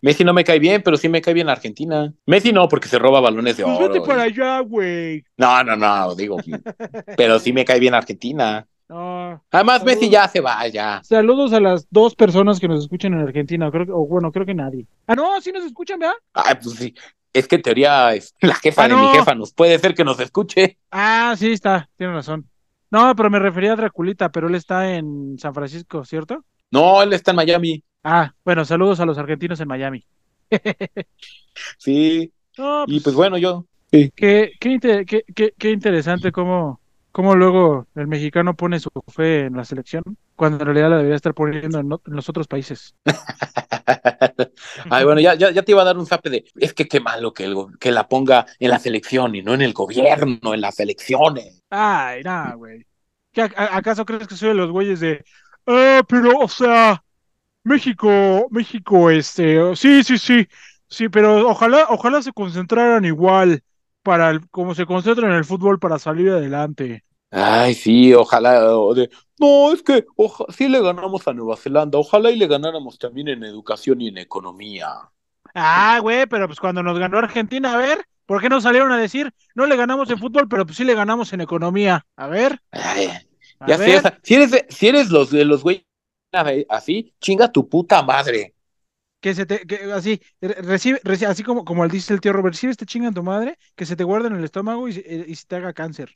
Messi 0.00 0.24
no 0.24 0.32
me 0.32 0.44
cae 0.44 0.58
bien, 0.60 0.82
pero 0.84 0.96
sí 0.96 1.08
me 1.08 1.20
cae 1.20 1.34
bien 1.34 1.48
Argentina. 1.48 2.12
Messi 2.26 2.52
no, 2.52 2.68
porque 2.68 2.86
se 2.88 2.98
roba 2.98 3.20
balones 3.20 3.56
de 3.56 3.64
Pues 3.64 3.76
oro. 3.76 3.88
vete 3.88 4.00
para 4.06 4.22
allá, 4.22 4.60
güey. 4.60 5.24
No, 5.36 5.64
no, 5.64 5.74
no, 5.76 6.14
digo. 6.14 6.36
pero 7.16 7.40
sí 7.40 7.52
me 7.52 7.64
cae 7.64 7.80
bien 7.80 7.92
Argentina. 7.94 8.64
No. 8.88 9.42
Además, 9.50 9.78
Saludos. 9.80 9.84
Messi 10.00 10.10
ya 10.10 10.28
se 10.28 10.40
va, 10.40 10.66
ya. 10.68 11.00
Saludos 11.04 11.52
a 11.52 11.60
las 11.60 11.86
dos 11.90 12.14
personas 12.14 12.60
que 12.60 12.68
nos 12.68 12.80
escuchan 12.84 13.14
en 13.14 13.20
Argentina, 13.20 13.70
creo 13.70 13.86
que, 13.86 13.92
o 13.92 14.06
bueno, 14.06 14.30
creo 14.30 14.44
que 14.46 14.54
nadie. 14.54 14.86
Ah, 15.06 15.14
no, 15.14 15.40
sí 15.40 15.52
nos 15.52 15.64
escuchan, 15.64 15.98
¿verdad? 15.98 16.14
Ay, 16.34 16.54
pues 16.62 16.76
sí. 16.76 16.94
Es 17.32 17.48
que 17.48 17.56
en 17.56 17.62
teoría 17.62 18.14
es 18.14 18.34
la 18.40 18.54
jefa 18.54 18.84
Ah, 18.84 18.88
de 18.88 18.94
no. 18.94 19.02
mi 19.10 19.16
jefa 19.16 19.34
nos 19.34 19.52
puede 19.52 19.78
ser 19.78 19.94
que 19.94 20.04
nos 20.04 20.20
escuche. 20.20 20.78
Ah, 20.90 21.34
sí, 21.36 21.52
está, 21.52 21.88
tiene 21.96 22.12
razón. 22.12 22.48
No, 22.90 23.16
pero 23.16 23.28
me 23.30 23.38
refería 23.40 23.72
a 23.72 23.76
Draculita, 23.76 24.30
pero 24.30 24.46
él 24.48 24.54
está 24.54 24.94
en 24.94 25.36
San 25.38 25.52
Francisco, 25.54 26.04
¿cierto? 26.04 26.44
No, 26.70 27.02
él 27.02 27.12
está 27.12 27.32
en 27.32 27.36
Miami. 27.38 27.82
Ah, 28.04 28.32
bueno, 28.44 28.64
saludos 28.64 29.00
a 29.00 29.06
los 29.06 29.18
argentinos 29.18 29.58
en 29.60 29.68
Miami. 29.68 30.04
Sí. 31.78 32.32
No, 32.58 32.84
Y 32.86 33.00
pues 33.00 33.14
bueno, 33.16 33.36
yo. 33.38 33.64
Sí. 33.90 34.12
Qué, 34.14 34.52
qué- 34.60 34.78
qué- 35.06 35.54
qué 35.56 35.70
interesante 35.70 36.32
cómo, 36.32 36.80
cómo 37.14 37.36
luego 37.36 37.86
el 37.94 38.08
mexicano 38.08 38.56
pone 38.56 38.80
su 38.80 38.90
fe 39.06 39.42
en 39.46 39.56
la 39.56 39.64
selección, 39.64 40.02
cuando 40.34 40.58
en 40.58 40.66
realidad 40.66 40.90
la 40.90 40.96
debería 40.96 41.14
estar 41.14 41.32
poniendo 41.32 41.78
en, 41.78 41.88
los 42.06 42.28
otros 42.28 42.48
países. 42.48 42.96
Ay, 44.90 45.04
bueno, 45.04 45.20
ya, 45.20 45.34
ya, 45.34 45.52
ya 45.52 45.62
te 45.62 45.70
iba 45.70 45.82
a 45.82 45.84
dar 45.84 45.96
un 45.96 46.06
zape 46.06 46.28
de. 46.28 46.44
Es 46.56 46.74
que 46.74 46.88
qué 46.88 46.98
malo 46.98 47.32
que, 47.32 47.44
el, 47.44 47.54
que 47.78 47.92
la 47.92 48.08
ponga 48.08 48.46
en 48.58 48.68
la 48.68 48.80
selección 48.80 49.32
y 49.36 49.42
no 49.42 49.54
en 49.54 49.62
el 49.62 49.72
gobierno, 49.72 50.54
en 50.54 50.60
las 50.60 50.80
elecciones. 50.80 51.62
Ay, 51.70 52.24
nada, 52.24 52.54
güey. 52.54 52.84
¿Qué, 53.30 53.42
a- 53.42 53.50
a- 53.56 53.76
¿Acaso 53.76 54.04
crees 54.04 54.26
que 54.26 54.34
soy 54.34 54.48
de 54.48 54.54
los 54.56 54.72
güeyes 54.72 54.98
de, 54.98 55.24
ah, 55.68 56.02
pero, 56.08 56.36
o 56.40 56.48
sea, 56.48 57.00
México, 57.62 58.48
México, 58.50 59.08
este, 59.08 59.76
sí, 59.76 60.02
sí, 60.02 60.18
sí, 60.18 60.48
sí, 60.88 61.08
pero 61.08 61.48
ojalá, 61.48 61.86
ojalá 61.90 62.22
se 62.22 62.32
concentraran 62.32 63.04
igual 63.04 63.62
para 64.04 64.30
el, 64.30 64.48
como 64.50 64.76
se 64.76 64.86
concentran 64.86 65.32
en 65.32 65.38
el 65.38 65.46
fútbol 65.46 65.80
para 65.80 65.98
salir 65.98 66.30
adelante. 66.30 67.04
Ay, 67.30 67.74
sí, 67.74 68.14
ojalá. 68.14 68.78
o 68.78 68.94
de, 68.94 69.10
no, 69.38 69.72
es 69.72 69.82
que 69.82 70.06
oja- 70.16 70.46
sí 70.56 70.68
le 70.68 70.80
ganamos 70.80 71.26
a 71.28 71.32
Nueva 71.34 71.56
Zelanda. 71.56 71.98
Ojalá 71.98 72.30
y 72.30 72.36
le 72.36 72.46
ganáramos 72.46 72.98
también 72.98 73.28
en 73.28 73.42
educación 73.44 74.00
y 74.00 74.08
en 74.08 74.18
economía. 74.18 75.10
Ah, 75.54 75.98
güey, 76.00 76.26
pero 76.26 76.46
pues 76.48 76.58
cuando 76.60 76.82
nos 76.82 76.98
ganó 76.98 77.18
Argentina, 77.18 77.74
a 77.74 77.76
ver, 77.76 78.04
¿por 78.26 78.40
qué 78.40 78.48
no 78.48 78.60
salieron 78.60 78.90
a 78.92 78.98
decir, 78.98 79.30
no 79.54 79.66
le 79.66 79.76
ganamos 79.76 80.10
en 80.10 80.18
fútbol, 80.18 80.48
pero 80.48 80.66
pues 80.66 80.76
sí 80.76 80.84
le 80.84 80.94
ganamos 80.94 81.32
en 81.32 81.40
economía? 81.42 82.04
A 82.16 82.26
ver, 82.28 82.60
Ay, 82.70 83.08
a 83.60 83.70
ya 83.70 83.78
ver. 83.78 84.10
si 84.22 84.34
eres, 84.34 84.64
si 84.68 84.88
eres 84.88 85.10
los 85.10 85.30
de 85.30 85.44
los 85.44 85.62
güeyes 85.62 85.84
así, 86.68 87.14
chinga 87.20 87.50
tu 87.52 87.68
puta 87.68 88.02
madre. 88.02 88.54
Que 89.24 89.34
se 89.34 89.46
te, 89.46 89.56
que 89.66 89.76
así, 90.00 90.20
re- 90.42 90.60
recibe, 90.72 91.00
reci- 91.02 91.26
así 91.26 91.42
como, 91.42 91.64
como 91.64 91.88
dice 91.88 92.12
el 92.12 92.20
tío 92.20 92.34
Robert, 92.34 92.54
recibe 92.54 92.72
este 92.72 92.84
chinga 92.84 93.08
en 93.08 93.14
tu 93.14 93.22
madre, 93.22 93.56
que 93.74 93.86
se 93.86 93.96
te 93.96 94.04
guarde 94.04 94.28
en 94.28 94.34
el 94.36 94.44
estómago 94.44 94.86
y, 94.86 94.92
se- 94.92 95.00
eh, 95.00 95.24
y 95.26 95.34
se 95.34 95.46
te 95.46 95.56
haga 95.56 95.72
cáncer. 95.72 96.10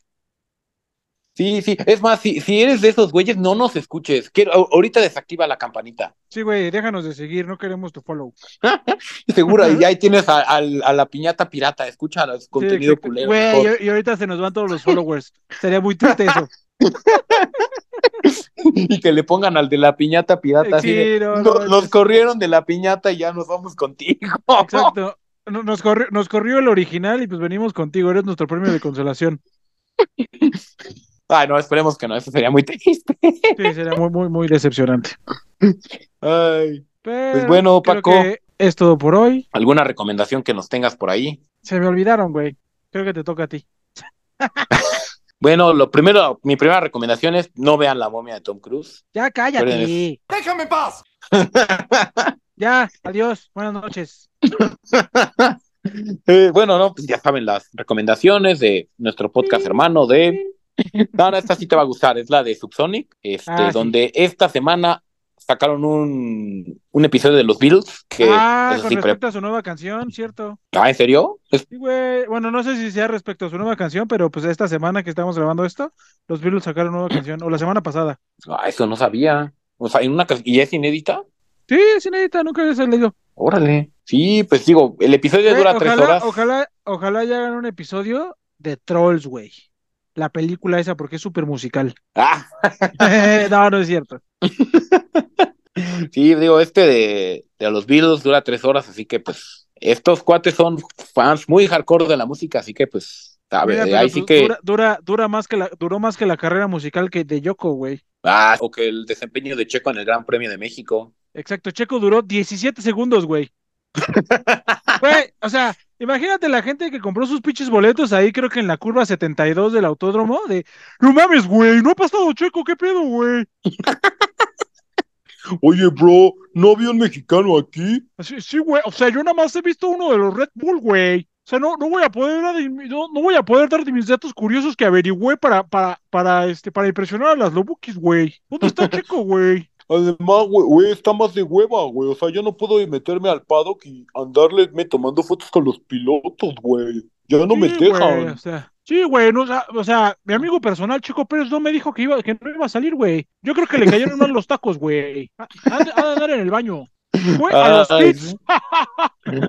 Sí, 1.35 1.63
sí. 1.63 1.77
Es 1.87 2.03
más, 2.03 2.21
si, 2.21 2.41
si 2.41 2.61
eres 2.63 2.81
de 2.83 2.89
esos 2.89 3.13
güeyes, 3.13 3.37
no 3.37 3.55
nos 3.55 3.77
escuches. 3.77 4.29
Quiero, 4.29 4.53
ahorita 4.53 5.01
desactiva 5.01 5.47
la 5.47 5.57
campanita. 5.57 6.15
Sí, 6.29 6.43
güey, 6.43 6.71
déjanos 6.71 7.05
de 7.05 7.15
seguir, 7.15 7.47
no 7.47 7.57
queremos 7.57 7.93
tu 7.93 8.03
follow. 8.03 8.35
Seguro, 9.35 9.71
y 9.73 9.85
ahí 9.85 9.97
tienes 9.97 10.29
a, 10.29 10.41
a 10.41 10.61
la 10.93 11.07
piñata 11.07 11.49
pirata. 11.49 11.87
Escucha 11.89 12.27
los 12.27 12.43
Sí, 12.45 12.51
contenido 12.51 12.93
exacto. 12.95 13.09
culero. 13.09 13.29
Güey, 13.29 13.77
y, 13.81 13.87
y 13.87 13.89
ahorita 13.89 14.17
se 14.19 14.27
nos 14.27 14.39
van 14.41 14.53
todos 14.53 14.71
los 14.71 14.83
followers. 14.83 15.33
Sería 15.61 15.81
muy 15.81 15.95
triste 15.97 16.27
eso. 16.27 16.47
y 18.75 19.01
que 19.01 19.13
le 19.13 19.25
pongan 19.25 19.57
al 19.57 19.69
de 19.69 19.79
la 19.79 19.97
piñata 19.97 20.41
pirata. 20.41 20.77
así 20.77 20.89
Sí, 20.89 20.95
de, 20.95 21.21
no, 21.21 21.37
"No, 21.37 21.43
no, 21.55 21.67
nos 21.67 21.85
es- 21.85 21.91
corrieron 21.91 22.39
de 22.39 22.49
la 22.49 22.65
piñata 22.65 23.11
y 23.13 23.19
ya 23.19 23.33
nos 23.33 23.47
vamos 23.49 23.75
contigo. 23.75 24.19
Exacto. 24.63 25.17
No- 25.47 25.63
Nos 25.63 25.81
corrió, 25.81 26.07
nos 26.11 26.29
corrió 26.29 26.59
el 26.59 26.69
original 26.69 27.23
y 27.23 27.27
pues 27.27 27.41
venimos 27.41 27.73
contigo, 27.73 28.11
eres 28.11 28.25
nuestro 28.25 28.47
premio 28.47 28.71
de 28.71 28.81
consolación. 28.81 29.41
Ay, 31.31 31.49
no, 31.49 31.59
esperemos 31.59 31.97
que 31.97 32.07
no, 32.09 32.17
eso 32.17 32.31
sería 32.31 32.51
muy 32.51 32.63
triste. 32.63 33.19
Sí, 33.23 33.75
sería 33.75 33.95
muy, 33.97 34.11
muy, 34.11 34.29
muy 34.29 34.47
decepcionante. 34.49 35.11
Ay. 36.21 36.85
Pero 37.01 37.33
Pues 37.33 37.47
bueno, 37.47 37.83
Paco. 37.83 38.13
es 38.59 38.77
todo 38.77 38.99
por 38.99 39.15
hoy. 39.15 39.49
¿Alguna 39.53 39.85
recomendación 39.85 40.43
que 40.43 40.53
nos 40.53 40.69
tengas 40.69 40.97
por 40.97 41.09
ahí? 41.11 41.41
Se 41.63 41.81
me 41.81 41.87
olvidaron, 41.87 42.33
güey. 42.33 42.57
Creo 42.91 43.05
que 43.07 43.15
te 43.15 43.25
toca 43.25 43.45
a 43.45 43.49
ti. 43.49 43.65
Bueno, 45.41 45.73
lo 45.73 45.91
primero, 45.91 46.41
mi 46.43 46.57
primera 46.57 46.81
recomendación 46.81 47.35
es 47.37 47.51
no 47.55 47.77
vean 47.77 47.99
la 47.99 48.09
momia 48.11 48.35
de 48.35 48.41
Tom 48.41 48.59
Cruise. 48.59 49.05
Ya 49.15 49.31
cállate. 49.31 50.21
¡Déjame 50.29 50.63
en 50.65 50.69
paz! 50.69 51.03
Ya, 52.61 52.91
adiós. 53.05 53.51
Buenas 53.55 53.73
noches. 53.75 54.29
Eh, 56.27 56.51
bueno, 56.53 56.77
no, 56.77 56.93
pues 56.93 57.07
ya 57.07 57.19
saben 57.19 57.47
las 57.47 57.69
recomendaciones 57.73 58.59
de 58.59 58.91
nuestro 58.99 59.31
podcast 59.33 59.65
hermano 59.65 60.07
de. 60.07 60.45
No, 61.13 61.31
no, 61.31 61.37
esta 61.37 61.55
sí 61.57 61.67
te 61.67 61.75
va 61.77 61.83
a 61.83 61.87
gustar, 61.87 62.19
es 62.19 62.29
la 62.31 62.43
de 62.45 62.55
Subsonic, 62.55 63.17
este, 63.23 63.51
Ah, 63.51 63.69
sí. 63.69 63.73
donde 63.73 64.13
esta 64.15 64.49
semana 64.49 65.03
sacaron 65.49 65.83
un, 65.85 66.81
un 66.91 67.05
episodio 67.05 67.37
de 67.37 67.43
los 67.43 67.59
Beatles, 67.59 68.05
que 68.07 68.29
ah, 68.31 68.77
con 68.81 68.91
sí, 68.91 68.95
respecto 68.97 69.27
a 69.27 69.33
su 69.33 69.41
nueva 69.41 69.63
canción, 69.63 70.13
¿cierto? 70.13 70.61
Ah, 70.73 70.89
¿en 70.91 70.95
serio? 70.95 71.41
Es- 71.51 71.67
Sí, 71.69 71.77
güey. 71.77 72.27
Bueno, 72.27 72.51
no 72.51 72.63
sé 72.63 72.77
si 72.77 72.91
sea 72.93 73.09
respecto 73.09 73.47
a 73.47 73.51
su 73.51 73.57
nueva 73.57 73.75
canción, 73.75 74.07
pero 74.07 74.31
pues 74.31 74.45
esta 74.45 74.69
semana 74.69 75.03
que 75.03 75.11
estamos 75.11 75.37
grabando 75.37 75.65
esto, 75.65 75.93
los 76.29 76.41
Beatles 76.43 76.65
sacaron 76.65 76.93
nueva 76.93 77.09
canción, 77.09 77.43
o 77.43 77.49
la 77.51 77.59
semana 77.59 77.83
pasada. 77.83 78.21
ah, 78.47 78.69
eso 78.69 78.87
no 78.87 78.95
sabía. 78.95 79.53
O 79.79 79.89
sea, 79.89 80.03
en 80.03 80.13
una 80.13 80.27
¿y 80.45 80.61
es 80.61 80.73
inédita? 80.73 81.23
Sí, 81.69 81.81
es 81.97 82.05
inédita, 82.07 82.43
nunca 82.43 82.63
había 82.63 82.75
salido. 82.75 83.15
Órale. 83.35 83.91
Sí, 84.05 84.45
pues 84.45 84.67
digo, 84.67 84.97
el 85.01 85.15
episodio 85.15 85.51
Güey, 85.51 85.57
dura 85.59 85.79
tres 85.79 85.97
horas. 85.99 86.23
ojalá, 86.25 86.69
ojalá 86.85 87.25
ya 87.25 87.39
hagan 87.39 87.55
un 87.55 87.67
episodio 87.67 88.37
de 88.59 88.77
Trolls, 88.77 89.27
güey. 89.27 89.53
La 90.19 90.29
película 90.29 90.81
esa, 90.81 90.97
porque 90.97 91.17
es 91.17 91.23
súper 91.23 91.47
musical. 91.47 91.95
Ah, 93.01 93.47
no, 93.51 93.71
no 93.71 93.79
es 93.79 93.87
cierto. 93.87 94.21
sí, 96.13 96.35
digo, 96.35 96.61
este 96.61 96.81
de, 96.87 97.47
de 97.59 97.71
los 97.71 97.87
Beatles 97.87 98.23
dura 98.23 98.43
tres 98.43 98.65
horas, 98.65 98.89
así 98.89 99.07
que 99.07 99.21
pues 99.21 99.69
estos 99.77 100.23
cuates 100.23 100.55
son 100.55 100.79
fans 101.15 101.49
muy 101.49 101.67
hardcore 101.67 102.07
de 102.07 102.17
la 102.17 102.27
música, 102.27 102.59
así 102.59 102.75
que 102.75 102.87
pues, 102.89 103.39
sabe, 103.49 103.85
Mira, 103.85 104.01
ahí 104.01 104.11
sí 104.11 104.25
que, 104.25 104.43
dura, 104.43 104.59
dura, 104.63 104.99
dura 105.03 105.29
más 105.29 105.47
que 105.47 105.57
la, 105.57 105.71
duró 105.79 106.01
más 106.01 106.17
que 106.17 106.27
la 106.27 106.37
carrera 106.37 106.67
musical 106.67 107.11
que 107.11 107.25
de 107.25 107.41
Yoko, 107.41 107.73
güey. 107.73 108.03
ah, 108.25 108.57
o 108.61 108.71
que 108.71 108.89
el 108.89 109.07
desempeño 109.07 109.55
de 109.55 109.67
Checo 109.67 109.91
en 109.91 109.99
el 109.99 110.05
Gran 110.05 110.25
Premio 110.27 110.51
de 110.51 110.59
México. 110.59 111.15
Exacto, 111.35 111.71
Checo 111.71 112.01
duró 112.01 112.23
17 112.23 112.83
segundos, 112.83 113.25
güey. 113.25 113.53
Güey, 115.01 115.33
o 115.41 115.49
sea, 115.49 115.77
imagínate 115.99 116.49
la 116.49 116.63
gente 116.63 116.91
que 116.91 117.01
compró 117.01 117.27
sus 117.27 117.41
pinches 117.41 117.71
boletos 117.71 118.13
ahí, 118.13 118.33
creo 118.33 118.49
que 118.49 118.61
en 118.61 118.67
la 118.67 118.77
curva 118.77 119.07
72 119.07 119.73
del 119.73 119.85
autódromo, 119.85 120.41
de, 120.49 120.65
no 121.01 121.13
mames, 121.13 121.47
güey, 121.47 121.83
no 121.83 121.91
ha 121.91 121.95
pasado 121.95 122.33
Checo, 122.33 122.65
¿qué 122.65 122.77
pedo, 122.77 123.01
güey? 123.03 123.45
Oye, 125.63 125.87
bro, 125.89 126.35
¿no 126.55 126.73
había 126.73 126.91
un 126.91 126.99
mexicano 126.99 127.57
aquí? 127.59 128.07
Así, 128.17 128.41
sí, 128.41 128.59
güey, 128.59 128.83
o 128.85 128.93
sea, 128.93 129.09
yo 129.09 129.23
nada 129.23 129.35
más 129.35 129.55
he 129.57 129.63
visto 129.63 129.89
uno 129.89 130.11
de 130.11 130.19
los 130.19 130.37
Red 130.37 130.51
Bull, 130.55 130.81
güey. 130.81 131.29
O 131.49 131.51
sea, 131.51 131.59
no, 131.59 131.77
no 131.79 131.89
voy 131.89 132.03
a 132.03 132.11
poder 132.11 132.43
no, 132.91 133.09
no 133.09 133.23
voy 133.23 133.35
a 133.35 133.43
poder 133.43 133.71
dar 133.71 133.83
de 133.83 133.91
mis 133.91 134.07
datos 134.07 134.35
curiosos 134.35 134.77
que 134.77 134.85
averigüé 134.85 135.39
para, 135.39 135.67
para, 135.67 135.99
para, 136.11 136.47
este, 136.47 136.71
para 136.71 136.89
impresionar 136.89 137.29
a 137.29 137.37
las 137.37 137.55
Lobukis, 137.55 137.97
güey. 137.97 138.35
¿Dónde 138.51 138.67
está 138.67 138.87
Checo, 138.91 139.23
güey? 139.23 139.68
Además, 139.89 140.47
güey, 140.49 140.67
güey, 140.67 140.91
está 140.93 141.13
más 141.13 141.35
de 141.35 141.43
hueva, 141.43 141.85
güey. 141.85 142.11
O 142.11 142.15
sea, 142.15 142.29
yo 142.31 142.43
no 142.43 142.57
puedo 142.57 142.85
meterme 142.87 143.29
al 143.31 143.43
paddock 143.43 143.85
y 143.87 144.07
andarle 144.15 144.69
me 144.73 144.85
tomando 144.85 145.23
fotos 145.23 145.51
con 145.51 145.65
los 145.65 145.79
pilotos, 145.81 146.55
güey. 146.63 147.03
Ya 147.29 147.45
no 147.47 147.57
me 147.57 147.69
Sí, 147.69 147.85
dejan. 147.85 148.21
güey, 148.23 148.29
o 148.35 148.37
sea, 148.39 148.73
sí, 148.85 149.03
güey, 149.05 149.33
no, 149.33 149.43
o 149.43 149.47
sea, 149.47 149.65
o 149.75 149.85
sea, 149.85 150.17
mi 150.25 150.35
amigo 150.35 150.61
personal, 150.61 151.01
Chico 151.01 151.25
Pérez, 151.27 151.51
no 151.51 151.61
me 151.61 151.73
dijo 151.73 151.93
que 151.93 152.03
iba, 152.03 152.23
que 152.23 152.35
no 152.35 152.51
iba 152.51 152.67
a 152.67 152.71
salir, 152.71 152.95
güey. 152.95 153.27
Yo 153.43 153.55
creo 153.55 153.67
que 153.67 153.79
le 153.79 153.87
cayeron 153.87 154.19
mal 154.19 154.31
los 154.31 154.47
tacos, 154.47 154.79
güey. 154.79 155.31
Ha 155.39 155.47
ha 155.71 155.79
de 155.85 155.91
ha 155.95 156.03
de 156.07 156.13
andar 156.13 156.31
en 156.31 156.41
el 156.41 156.51
baño. 156.51 156.85
Fue 157.37 157.53
a 157.53 157.69
los 157.79 157.91
Ay, 157.91 158.13
pits. 158.13 158.37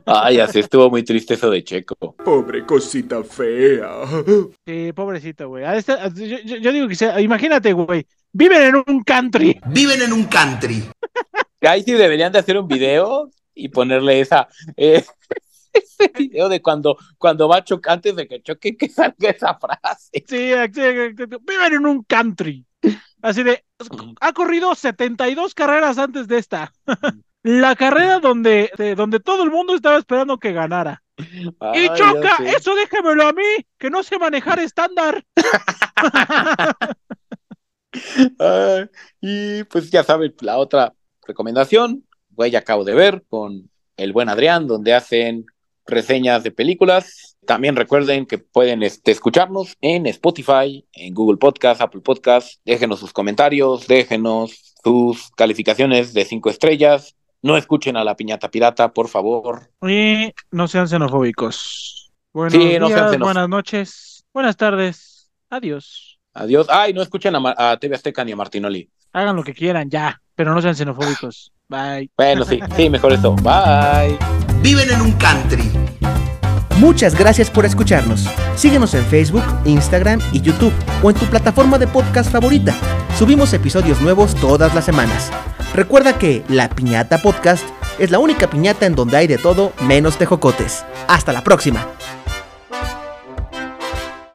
Ay, 0.06 0.38
ya 0.38 0.48
sé, 0.48 0.60
estuvo 0.62 0.90
muy 0.90 1.04
triste 1.04 1.36
eso 1.36 1.50
de 1.50 1.64
Checo. 1.64 1.96
Pobre 2.24 2.66
cosita 2.66 3.24
fea. 3.24 3.90
Sí, 4.66 4.92
pobrecito, 4.94 5.48
güey. 5.50 5.64
Yo, 5.86 6.38
yo- 6.44 6.58
yo 6.58 6.72
digo 6.72 6.88
que 6.88 6.96
sea, 6.96 7.20
imagínate, 7.22 7.74
güey. 7.74 8.06
Viven 8.32 8.62
en 8.62 8.76
un 8.88 9.04
country. 9.04 9.60
Viven 9.68 10.02
en 10.02 10.14
un 10.14 10.26
country. 10.26 10.84
Ahí 11.62 11.84
sí 11.84 11.94
deberían 11.94 12.32
de 12.32 12.40
hacer 12.40 12.58
un 12.58 12.68
video 12.68 13.30
y 13.54 13.70
ponerle 13.70 14.22
esa, 14.22 14.48
eh, 14.78 15.04
ese 15.74 16.12
video 16.16 16.48
de 16.50 16.62
cuando, 16.62 16.98
cuando 17.18 17.48
va 17.50 17.58
a 17.58 17.64
chocar, 17.64 17.94
antes 17.94 18.16
de 18.16 18.28
que 18.28 18.42
choque, 18.42 18.78
que 18.78 18.88
salga 18.90 19.30
esa 19.30 19.56
frase. 19.56 20.24
Sí, 20.28 20.52
sí, 20.74 20.82
viven 21.42 21.74
en 21.74 21.86
un 21.86 22.04
country. 22.04 22.66
Así 23.22 23.44
de, 23.44 23.66
ha 24.22 24.32
corrido 24.32 24.74
72 24.76 25.54
carreras 25.54 25.98
antes 25.98 26.28
de 26.28 26.38
esta. 26.38 26.72
La 27.44 27.76
carrera 27.76 28.20
donde, 28.20 28.70
de- 28.78 28.96
donde 28.96 29.20
todo 29.20 29.44
el 29.44 29.52
mundo 29.52 29.76
estaba 29.76 29.98
esperando 29.98 30.38
que 30.38 30.52
ganara. 30.52 31.02
Ay, 31.60 31.86
y 31.86 31.88
choca, 31.96 32.38
eso 32.56 32.76
déjemelo 32.76 33.28
a 33.28 33.34
mí, 33.34 33.44
que 33.78 33.90
no 33.90 34.04
sé 34.04 34.18
manejar 34.18 34.60
estándar. 34.60 35.24
Y 39.22 39.64
pues 39.66 39.90
ya 39.92 40.04
saben, 40.04 40.34
la 40.42 40.58
otra 40.58 40.94
recomendación, 41.26 42.06
Güey 42.30 42.56
Acabo 42.56 42.84
de 42.84 42.94
Ver 42.94 43.24
con 43.30 43.70
el 43.98 44.14
buen 44.14 44.30
Adrián, 44.30 44.68
donde 44.68 44.94
hacen 44.94 45.46
reseñas 45.86 46.44
de 46.44 46.52
películas. 46.52 47.36
También 47.46 47.76
recuerden 47.76 48.26
que 48.26 48.38
pueden 48.38 48.84
este, 48.84 49.12
escucharnos 49.12 49.76
en 49.82 50.06
Spotify, 50.06 50.86
en 50.94 51.14
Google 51.14 51.38
Podcast, 51.38 51.82
Apple 51.82 52.02
Podcast. 52.02 52.60
Déjenos 52.64 53.00
sus 53.00 53.12
comentarios, 53.12 53.88
déjenos 53.88 54.76
sus 54.84 55.32
calificaciones 55.32 56.14
de 56.14 56.26
cinco 56.26 56.50
estrellas. 56.50 57.16
No 57.42 57.56
escuchen 57.56 57.96
a 57.98 58.04
la 58.04 58.16
piñata 58.16 58.50
pirata, 58.52 58.92
por 58.94 59.08
favor. 59.08 59.70
Y 59.82 60.34
no 60.52 60.68
sean 60.68 60.88
xenofóbicos. 60.88 62.12
Buenos 62.34 62.54
Sí, 62.54 62.78
no 62.80 62.88
sean 62.88 63.00
días, 63.00 63.12
xenof- 63.14 63.24
buenas 63.24 63.50
noches, 63.50 64.26
buenas 64.34 64.56
tardes. 64.58 65.30
Adiós. 65.50 66.20
Adiós. 66.34 66.68
Ay, 66.70 66.94
no 66.94 67.02
escuchen 67.02 67.36
a, 67.36 67.56
a 67.72 67.78
TV 67.78 67.96
Azteca 67.96 68.24
ni 68.24 68.34
a 68.34 68.36
Martinoli. 68.36 68.90
Hagan 69.14 69.36
lo 69.36 69.44
que 69.44 69.54
quieran, 69.54 69.90
ya, 69.90 70.22
pero 70.36 70.54
no 70.54 70.62
sean 70.62 70.76
xenofóbicos. 70.76 71.52
Bye. 71.68 72.12
Bueno, 72.18 72.44
sí, 72.46 72.60
sí, 72.76 72.90
mejor 72.90 73.14
eso. 73.14 73.36
Bye. 73.38 74.18
Viven 74.62 74.90
en 74.92 75.02
un 75.02 75.12
country. 75.14 75.72
Muchas 76.80 77.14
gracias 77.14 77.50
por 77.50 77.66
escucharnos. 77.66 78.26
Síguenos 78.56 78.94
en 78.94 79.04
Facebook, 79.04 79.44
Instagram 79.66 80.22
y 80.32 80.40
YouTube 80.40 80.72
o 81.04 81.10
en 81.10 81.18
tu 81.18 81.26
plataforma 81.26 81.78
de 81.78 81.88
podcast 81.88 82.32
favorita. 82.32 82.74
Subimos 83.18 83.52
episodios 83.52 84.00
nuevos 84.00 84.34
todas 84.36 84.74
las 84.74 84.86
semanas. 84.86 85.30
Recuerda 85.76 86.18
que 86.18 86.46
La 86.48 86.70
Piñata 86.70 87.18
Podcast 87.18 87.66
es 88.00 88.12
la 88.12 88.20
única 88.20 88.50
piñata 88.50 88.86
en 88.86 88.96
donde 88.96 89.18
hay 89.18 89.28
de 89.28 89.38
todo 89.38 89.74
menos 89.82 90.18
tejocotes. 90.18 90.86
Hasta 91.10 91.34
la 91.34 91.44
próxima. 91.44 91.86